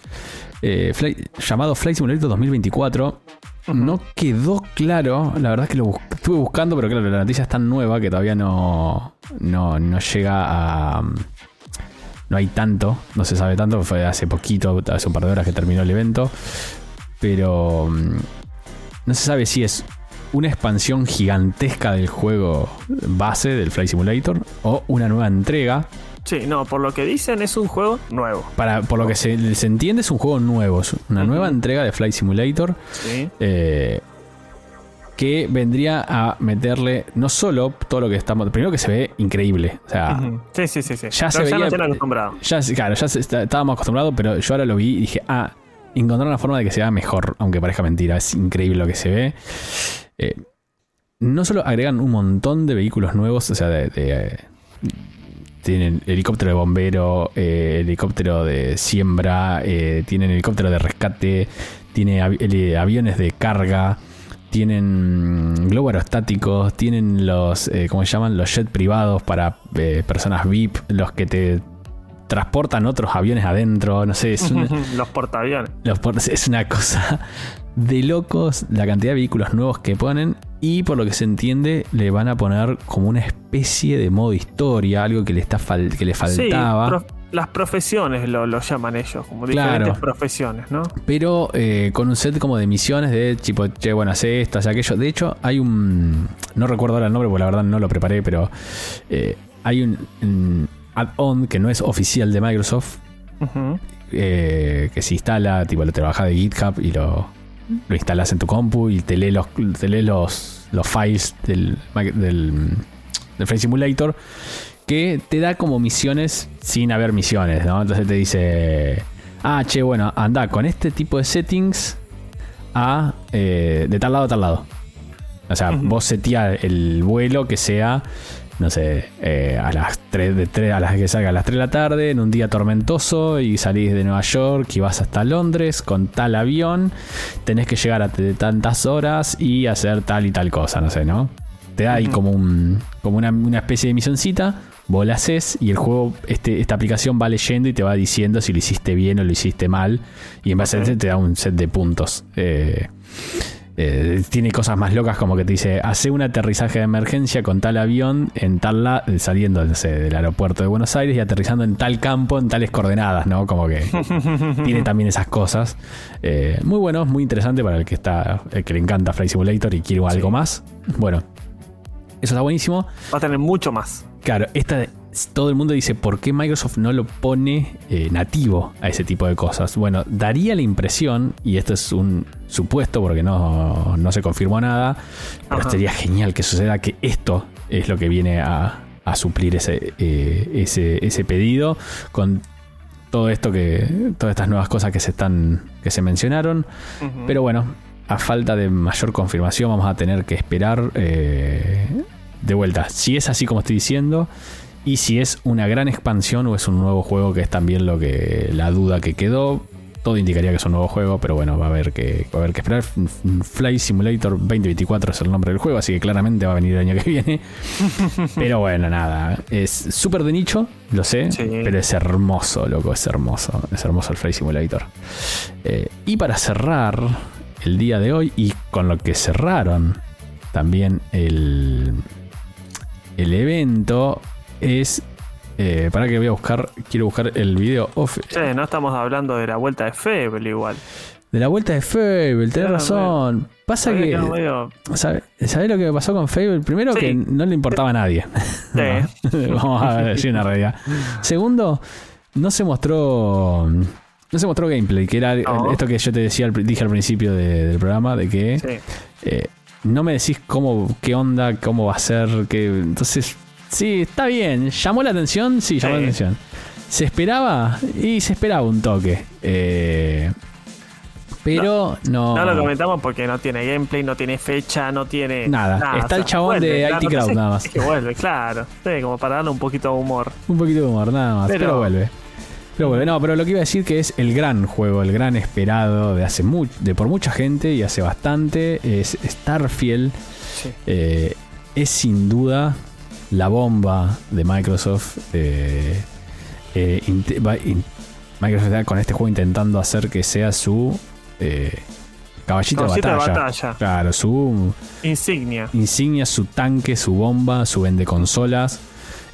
[1.38, 3.20] llamado Flight Simulator 2024
[3.68, 7.48] no quedó claro, la verdad es que lo estuve buscando, pero claro, la noticia es
[7.48, 11.02] tan nueva que todavía no, no, llega a...
[12.28, 15.44] No hay tanto, no se sabe tanto, fue hace poquito, hace un par de horas
[15.44, 16.30] que terminó el evento,
[17.20, 18.16] pero mm,
[19.04, 19.84] no se sabe si es
[20.32, 25.86] una expansión gigantesca del juego base del Flight Simulator o una nueva entrega
[26.24, 28.44] Sí, no, por lo que dicen es un juego nuevo.
[28.56, 31.92] Para, por lo que se, entiende es un juego nuevo, es una nueva entrega de
[31.92, 32.74] Flight Simulator.
[32.92, 33.28] Sí.
[33.40, 34.00] Eh,
[35.16, 38.48] que vendría a meterle no solo todo lo que estamos.
[38.50, 39.78] Primero que se ve increíble.
[39.86, 40.20] O sea,
[40.52, 41.10] sí, sí, sí, sí.
[41.10, 41.68] Ya se veía.
[41.68, 42.34] Ya acostumbrado.
[42.40, 45.52] Ya, claro, ya estábamos acostumbrados, pero yo ahora lo vi y dije, ah,
[45.94, 48.16] encontrar una forma de que se vea mejor, aunque parezca mentira.
[48.16, 49.34] Es increíble lo que se ve.
[50.18, 50.34] Eh,
[51.20, 54.40] no solo agregan un montón de vehículos nuevos, o sea, de
[55.62, 61.48] tienen helicóptero de bombero, eh, helicóptero de siembra, eh, tienen helicóptero de rescate,
[61.92, 63.98] tiene aviones de carga,
[64.52, 68.36] tienen globos aerostáticos, tienen los, eh, ¿cómo se llaman?
[68.36, 71.60] Los jets privados para eh, personas VIP, los que te
[72.28, 74.50] transportan otros aviones adentro, no sé, es
[74.94, 75.70] los portaaviones.
[76.28, 77.20] es una cosa
[77.76, 81.86] de locos la cantidad de vehículos nuevos que ponen y por lo que se entiende
[81.92, 85.58] le van a poner como una especie de modo historia, algo que le, está
[85.98, 87.04] que le faltaba.
[87.32, 90.82] las profesiones lo, llaman ellos, como diferentes profesiones, ¿no?
[91.04, 94.70] Pero eh, con un set como de misiones de tipo, che, bueno, hace esto, hace
[94.70, 94.96] aquello.
[94.96, 96.28] De hecho, hay un.
[96.54, 98.50] No recuerdo ahora el nombre porque la verdad no lo preparé, pero
[99.10, 102.98] eh, hay un add-on que no es oficial de Microsoft.
[104.12, 107.26] Eh, que se instala, tipo lo trabaja de GitHub y lo,
[107.88, 109.46] lo instalas en tu compu y te lee los,
[109.78, 112.76] te lee los, los files del, del,
[113.38, 114.14] del Flight Simulator
[114.86, 117.82] que te da como misiones sin haber misiones, ¿no?
[117.82, 119.02] Entonces te dice,
[119.42, 121.96] ah, che, bueno, anda con este tipo de settings
[122.74, 124.66] a eh, de tal lado a tal lado.
[125.48, 128.02] O sea, vos seteás el vuelo que sea
[128.58, 131.54] no sé, eh, a las 3 de 3 a las que salga a las 3
[131.54, 135.24] de la tarde, en un día tormentoso y salís de Nueva York y vas hasta
[135.24, 136.92] Londres con tal avión,
[137.44, 141.28] tenés que llegar a tantas horas y hacer tal y tal cosa, no sé, ¿no?
[141.76, 145.76] Te da ahí como un como una, especie de misioncita, vos la haces y el
[145.76, 149.24] juego, este, esta aplicación va leyendo y te va diciendo si lo hiciste bien o
[149.24, 150.00] lo hiciste mal
[150.44, 152.24] y en base a eso te da un set de puntos.
[152.36, 152.88] Eh,
[153.84, 157.60] eh, tiene cosas más locas como que te dice, hace un aterrizaje de emergencia con
[157.60, 161.98] tal avión en tal la saliendo del aeropuerto de Buenos Aires y aterrizando en tal
[161.98, 163.44] campo en tales coordenadas, ¿no?
[163.46, 163.80] Como que
[164.64, 165.76] tiene también esas cosas.
[166.22, 169.74] Eh, muy bueno, muy interesante para el que está, el que le encanta Flight Simulator
[169.74, 170.62] y quiere algo más.
[170.98, 171.18] Bueno,
[172.20, 172.86] eso está buenísimo.
[173.12, 174.06] Va a tener mucho más.
[174.22, 174.86] Claro, esta
[175.32, 179.26] todo el mundo dice, ¿por qué Microsoft no lo pone eh, nativo a ese tipo
[179.26, 179.76] de cosas?
[179.76, 184.96] Bueno, daría la impresión, y esto es un supuesto porque no, se confirmó nada,
[185.48, 188.78] pero sería genial que suceda que esto es lo que viene a,
[189.14, 191.76] suplir ese, eh, ese, ese pedido
[192.12, 192.40] con
[193.10, 196.64] todo esto que todas estas nuevas cosas que se están que se mencionaron.
[197.26, 197.64] Pero bueno
[198.08, 201.86] a falta de mayor confirmación vamos a tener que esperar eh,
[202.42, 202.88] de vuelta.
[202.88, 204.28] Si es así como estoy diciendo
[204.84, 207.98] y si es una gran expansión o es un nuevo juego, que es también lo
[207.98, 209.64] que la duda que quedó.
[210.02, 212.42] Todo indicaría que es un nuevo juego, pero bueno, va a haber que, va a
[212.42, 212.82] haber que esperar.
[212.82, 216.78] Fly Simulator 2024 es el nombre del juego, así que claramente va a venir el
[216.80, 217.40] año que viene.
[218.34, 219.38] pero bueno, nada.
[219.50, 223.62] Es súper de nicho, lo sé, pero es hermoso, loco, es hermoso.
[223.70, 224.84] Es hermoso el Fly Simulator.
[225.64, 227.00] Eh, y para cerrar
[227.64, 229.98] el día de hoy, y con lo que cerraron
[230.52, 231.94] también el,
[233.16, 234.20] el evento,
[234.60, 235.02] es.
[235.58, 236.70] Eh, para que voy a buscar.
[236.90, 238.18] Quiero buscar el video off.
[238.28, 240.76] Sí, no estamos hablando de la vuelta de Fable igual.
[241.30, 243.48] De la vuelta de Fable, tenés razón.
[243.66, 244.18] Pasa que.
[244.94, 246.60] ¿sabes, lo que me pasó con Fable?
[246.60, 248.26] Primero, que no le importaba a nadie.
[249.32, 250.74] Vamos a decir una realidad.
[251.22, 251.80] Segundo,
[252.34, 253.66] no se mostró.
[253.66, 257.78] No se mostró gameplay, que era esto que yo te decía dije al principio del
[257.78, 258.80] programa, de que
[259.24, 259.46] eh,
[259.84, 262.66] no me decís cómo, qué onda, cómo va a ser, que.
[262.66, 263.36] Entonces
[263.72, 264.70] Sí, está bien.
[264.70, 265.60] ¿Llamó la atención?
[265.62, 266.36] Sí, llamó la atención.
[266.88, 267.78] ¿Se esperaba?
[268.00, 269.24] Y se esperaba un toque.
[269.40, 270.30] Eh,
[271.42, 272.44] pero no, no.
[272.44, 275.48] lo comentamos porque no tiene gameplay, no tiene fecha, no tiene.
[275.48, 275.98] Nada.
[275.98, 277.66] Está el chabón de IT Crowd nada más.
[277.66, 278.66] Que vuelve, claro.
[278.84, 280.30] Sí, como para darle un poquito de humor.
[280.48, 281.50] Un poquito de humor, nada más.
[281.50, 282.10] Pero, vuelve.
[282.76, 283.06] Pero vuelve.
[283.06, 286.14] No, pero lo que iba a decir que es el gran juego, el gran esperado
[286.14, 288.80] de hace mucho, de por mucha gente y hace bastante.
[288.84, 290.12] Es Starfield.
[290.86, 291.34] Eh,
[291.74, 292.76] es sin duda
[293.32, 295.18] la bomba de Microsoft.
[295.32, 296.00] Eh,
[296.74, 297.02] eh,
[298.40, 300.98] Microsoft está con este juego intentando hacer que sea su
[301.40, 301.78] eh,
[302.46, 303.74] caballito, de batalla.
[303.78, 305.68] Claro, su insignia.
[305.72, 308.80] Insignia, su tanque, su bomba, su vende consolas.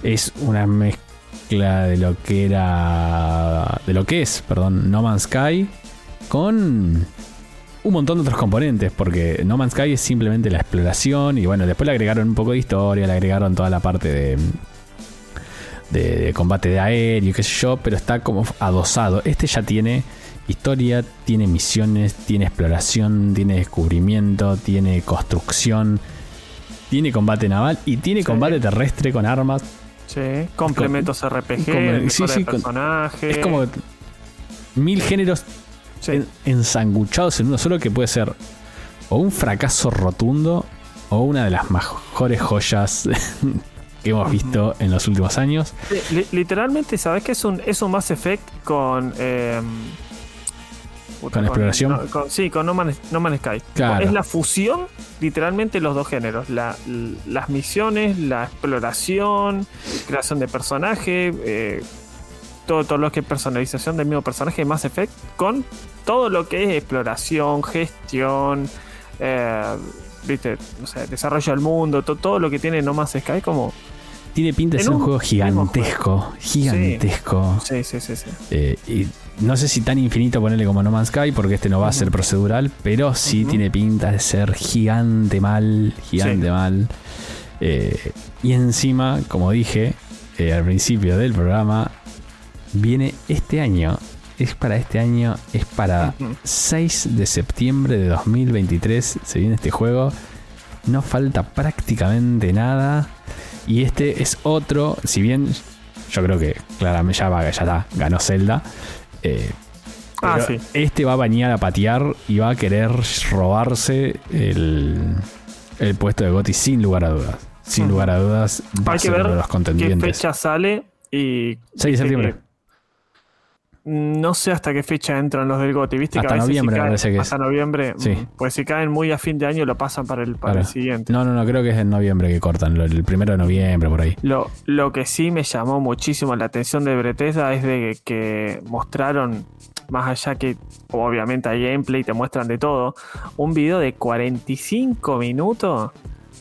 [0.03, 3.81] Es una mezcla de lo que era.
[3.87, 5.69] de lo que es, perdón, No Man's Sky
[6.29, 7.07] con
[7.85, 11.67] un montón de otros componentes, porque No Man's Sky es simplemente la exploración y bueno,
[11.67, 14.39] después le agregaron un poco de historia, le agregaron toda la parte de,
[15.91, 19.23] de, combate de aéreo, qué sé yo, pero está como adosado.
[19.25, 20.03] Este ya tiene
[20.49, 26.01] historia, tiene misiones, tiene exploración, tiene descubrimiento, tiene construcción,
[26.91, 29.63] tiene combate naval y tiene combate terrestre con armas.
[30.07, 31.69] Sí, complementos RPG,
[33.23, 33.67] Es como
[34.75, 35.45] mil géneros
[36.45, 38.33] ensanguchados en uno solo que puede ser
[39.11, 40.65] o un fracaso rotundo
[41.11, 43.09] o una de las mejores joyas
[44.03, 45.73] que hemos visto en los últimos años.
[46.33, 49.13] literalmente, ¿sabes que es un, es un Mass Effect con.
[49.19, 49.65] Em,
[51.21, 51.93] puta, ¿Con exploración?
[51.93, 53.61] no, con- sí, con No Man's, no Sky.
[53.75, 54.05] Claro.
[54.05, 54.87] Es la fusión,
[55.21, 56.49] literalmente, los dos géneros.
[56.51, 56.77] La-
[57.27, 59.67] las misiones, la exploración,
[60.07, 61.83] creación de personaje, eh,
[62.69, 65.65] todo, todo lo que es personalización del mismo personaje de Mass Effect, con
[66.05, 68.69] todo lo que es exploración, gestión,
[69.19, 69.77] eh,
[70.25, 73.73] viste, no sé, desarrollo del mundo, to- todo lo que tiene No Man's Sky como...
[74.35, 76.33] Tiene pinta de ser un un juego gigantesco.
[76.39, 77.59] Gigantesco.
[77.65, 78.31] Sí, sí, sí, sí.
[78.53, 79.07] Eh, y
[79.45, 81.93] no sé si tan infinito ponerle como No Man's Sky, porque este no va a
[81.93, 86.53] ser procedural, pero sí tiene pinta de ser gigante mal, gigante Sí.
[86.53, 86.89] mal.
[87.61, 88.13] Eh,
[88.45, 89.95] y encima, como dije
[90.39, 91.88] eh, al principio del programa,
[92.73, 93.99] viene este año.
[94.39, 96.37] Es para este año, es para Ujú.
[96.45, 99.19] 6 de septiembre de 2023.
[99.25, 100.13] Se viene este juego.
[100.87, 103.09] No falta prácticamente nada.
[103.67, 105.49] Y este es otro, si bien
[106.13, 108.63] yo creo que claramente ya, va, ya está, ganó Zelda.
[109.23, 109.51] eh,
[110.23, 110.59] Ah, sí.
[110.75, 112.91] Este va a bañar a patear y va a querer
[113.31, 115.15] robarse el,
[115.79, 117.37] el puesto de Gotti sin lugar a dudas.
[117.63, 120.17] Sin lugar a dudas, va a que ser uno de los qué contendientes.
[120.17, 122.35] fecha sale y 6 de septiembre.
[123.91, 126.19] No sé hasta qué fecha entran los del GOTI, ¿viste?
[126.19, 127.21] Hasta que a veces noviembre si caen- parece que es.
[127.23, 127.95] Hasta noviembre.
[127.97, 128.11] Sí.
[128.11, 130.61] mm, Pues si caen muy a fin de año lo pasan para el, para Claro.
[130.61, 131.11] el siguiente.
[131.13, 134.03] No, no, no, creo que es en noviembre que cortan, el primero de noviembre por
[134.03, 134.15] ahí.
[134.21, 139.47] Lo, lo que sí me llamó muchísimo la atención de Bethesda es de que mostraron,
[139.89, 140.57] más allá que
[140.93, 142.95] obviamente hay gameplay, te muestran de todo,
[143.39, 145.93] un video de 45 minutos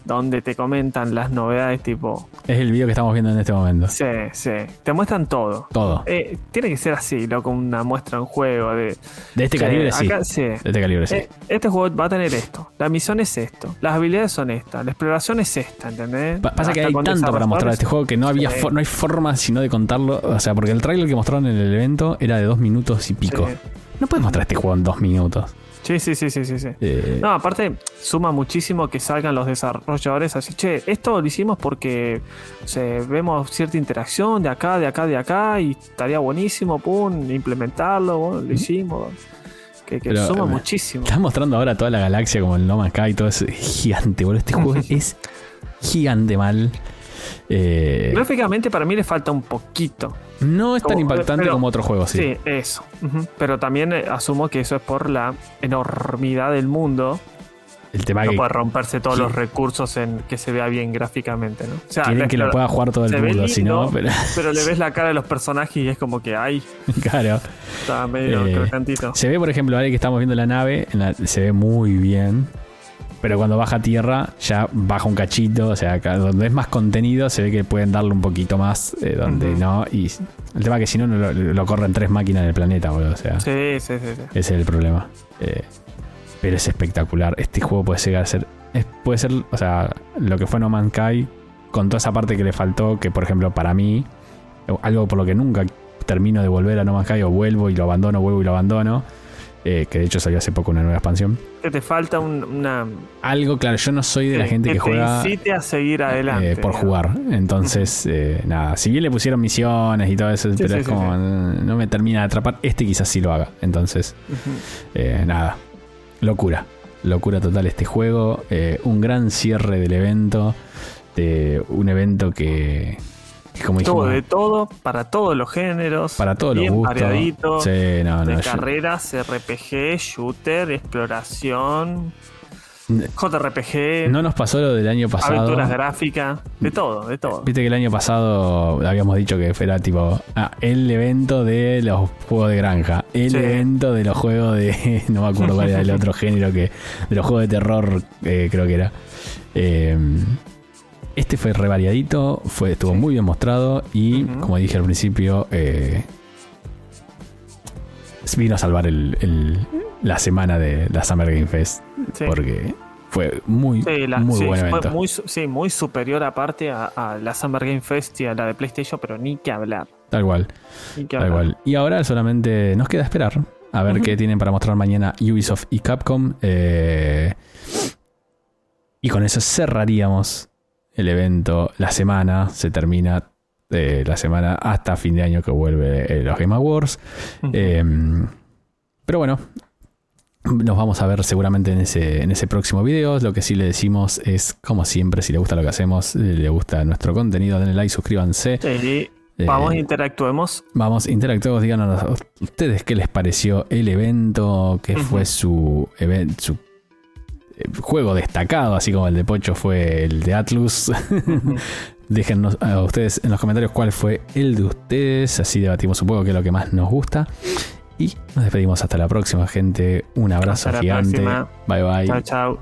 [0.07, 3.87] donde te comentan las novedades tipo, Es el video que estamos viendo en este momento.
[3.89, 4.51] sí, sí,
[4.83, 5.67] te muestran todo.
[5.71, 6.03] Todo.
[6.05, 8.97] Eh, tiene que ser así, loco, una muestra, un juego de...
[9.35, 10.05] De este calibre sí.
[10.05, 10.41] acá sí.
[10.41, 11.15] De este calibre sí.
[11.15, 12.71] Eh, Este juego va a tener esto.
[12.79, 13.75] La misión es esto.
[13.81, 14.83] Las habilidades son estas.
[14.85, 16.39] La exploración es esta, ¿entendés?
[16.39, 18.65] Pa- Pasa que hay tanto para mostrar este juego que no había Sí.
[18.71, 20.19] no hay forma sino de contarlo.
[20.23, 23.13] O sea, porque el trailer que mostraron en el evento era de dos minutos y
[23.13, 23.47] pico.
[23.47, 23.53] Sí.
[23.99, 25.53] No puedes mostrar este juego en dos minutos.
[25.87, 26.59] Sí, sí, sí, sí, sí.
[26.59, 26.67] sí.
[26.81, 32.21] Eh, No, aparte, suma muchísimo que salgan los desarrolladores así, che, esto lo hicimos porque
[32.61, 37.31] o sea, vemos cierta interacción de acá, de acá, de acá, y estaría buenísimo, pum,
[37.31, 39.13] implementarlo, bueno, lo hicimos.
[39.85, 41.05] Que, que Pero, suma eh, muchísimo.
[41.05, 43.45] Estás mostrando ahora toda la galaxia como el No Man's Sky y todo eso.
[43.45, 44.39] Es gigante, boludo.
[44.39, 45.15] Este juego es
[45.81, 46.69] gigante mal.
[47.49, 50.15] Eh, Gráficamente para mí le falta un poquito.
[50.41, 52.19] no es tan como- impactante pero- como otros juegos, sí.
[52.19, 52.83] Sí, eso.
[53.37, 57.19] Pero también eh, asumo que eso es por la enormidad del mundo.
[57.93, 59.21] El tema No que puede romperse todos Sí.
[59.23, 61.75] los recursos en que se vea bien gráficamente, ¿no?
[61.75, 64.63] O sea, quieren que lo pueda jugar todo el mundo, si no, pero pero le
[64.65, 66.61] ves la cara de los personajes y es como que, ay,
[67.01, 67.39] claro.
[67.81, 69.15] está medio Eh, crocantito.
[69.15, 72.47] Se ve, por ejemplo, ahora que estamos viendo la nave, la- se ve muy bien.
[73.21, 75.69] Pero cuando baja a tierra, ya baja un cachito.
[75.69, 78.95] O sea, acá donde es más contenido, se ve que pueden darle un poquito más.
[79.01, 79.85] eh, donde no.
[79.91, 80.11] Y
[80.55, 82.91] el tema es que si no, no lo, lo corren tres máquinas en el planeta,
[82.91, 83.13] boludo.
[83.13, 84.13] O sea, Sí, sí, sí.
[84.15, 84.21] sí.
[84.31, 85.07] ese es el problema.
[85.39, 85.63] Eh,
[86.41, 87.33] pero es espectacular.
[87.37, 88.45] Este juego puede llegar a ser.
[88.73, 89.89] es- puede ser, o sea,
[90.19, 91.27] lo que fue No Man's Sky,
[91.71, 94.05] con toda esa parte que le faltó, que por ejemplo, para mí,
[94.83, 95.65] algo por lo que nunca
[96.05, 98.51] termino de volver a No Man's Sky, o vuelvo y lo abandono, vuelvo y lo
[98.51, 99.03] abandono.
[99.65, 101.37] Eh, que de hecho salió hace poco una nueva expansión.
[101.61, 102.85] Que te falta un- una.
[103.21, 106.51] Algo, claro, yo no soy de la gente que, te juega incite a seguir adelante.
[106.51, 106.79] eh, por digamos.
[106.81, 107.11] jugar.
[107.31, 110.91] Entonces, eh, nada, si bien le pusieron misiones y todo eso, pero sí, es sí,
[110.91, 112.59] como, no me termina de atrapar.
[112.61, 113.49] Este quizás sí lo haga.
[113.61, 114.15] Entonces,
[115.25, 115.57] nada,
[116.21, 116.65] locura.
[117.03, 118.43] Locura total este juego.
[118.83, 120.55] un gran cierre del evento.
[121.15, 122.97] De un evento que,
[123.65, 126.13] como dijimos, de todo, para todos los géneros.
[126.15, 126.93] para todos los bien gustos.
[126.95, 127.61] variadito.
[127.61, 127.69] Sí,
[128.03, 132.13] no, de no, yo- carreras, RPG, shooter, exploración,
[132.89, 135.39] JRPG, no nos pasó lo del año pasado.
[135.41, 137.41] aventuras gráficas, de todo, de todo.
[137.41, 142.09] Viste que el año pasado habíamos dicho que era tipo ah, el evento de los
[142.29, 143.37] juegos de granja, el Sí.
[143.37, 145.03] evento de los juegos de.
[145.09, 146.71] No me acuerdo cuál era el otro género que.
[147.09, 148.91] De los juegos de terror, eh, creo que era.
[149.53, 149.97] Eh,
[151.17, 156.03] este fue re variadito, fue, estuvo muy bien mostrado y, como dije al principio, eh,
[158.37, 159.65] vino a salvar el- el-
[160.03, 161.81] la semana de la Summer Game Fest
[162.13, 162.25] Sí.
[162.27, 162.75] porque
[163.09, 164.89] fue muy, Sí, la- muy sí, buen fue evento.
[164.91, 168.53] muy, sí, muy superior aparte a, a la Summer Game Fest y a la de
[168.53, 169.87] PlayStation, pero ni que hablar.
[170.09, 170.47] Tal cual.
[171.09, 171.31] Tal hablar.
[171.31, 171.57] cual.
[171.65, 173.41] Y ahora solamente nos queda esperar
[173.71, 176.33] a ver qué tienen para mostrar mañana Ubisoft y Capcom.
[176.41, 177.33] eh,
[179.01, 180.49] y con eso cerraríamos
[180.97, 181.71] el evento.
[181.77, 183.31] La semana se termina.
[183.69, 186.99] eh, la semana hasta fin de año que vuelve eh, los Game Awards.
[187.53, 187.83] Eh,
[189.05, 189.39] pero bueno,
[190.43, 193.19] nos vamos a ver seguramente en ese, en ese próximo video.
[193.19, 196.19] Lo que sí le decimos es, como siempre, si le gusta lo que hacemos, eh,
[196.19, 198.59] le gusta nuestro contenido, denle like, suscríbanse.
[198.61, 199.09] Sí,
[199.45, 200.63] Vamos, interactuemos.
[200.73, 201.61] Vamos, interactuemos.
[201.61, 202.03] Díganos
[202.41, 206.57] ustedes qué les pareció el evento, qué fue su, evento, su
[207.81, 210.91] juego destacado, así como el de Pocho fue el de Atlus.
[212.09, 216.23] Déjennos a ustedes en los comentarios cuál fue el de ustedes, así debatimos un poco
[216.23, 217.27] qué es lo que más nos gusta.
[217.97, 220.05] Y nos despedimos hasta la próxima, gente.
[220.15, 221.21] Un abrazo gigante.
[221.67, 222.07] Bye bye.
[222.07, 222.59] Chao, chao.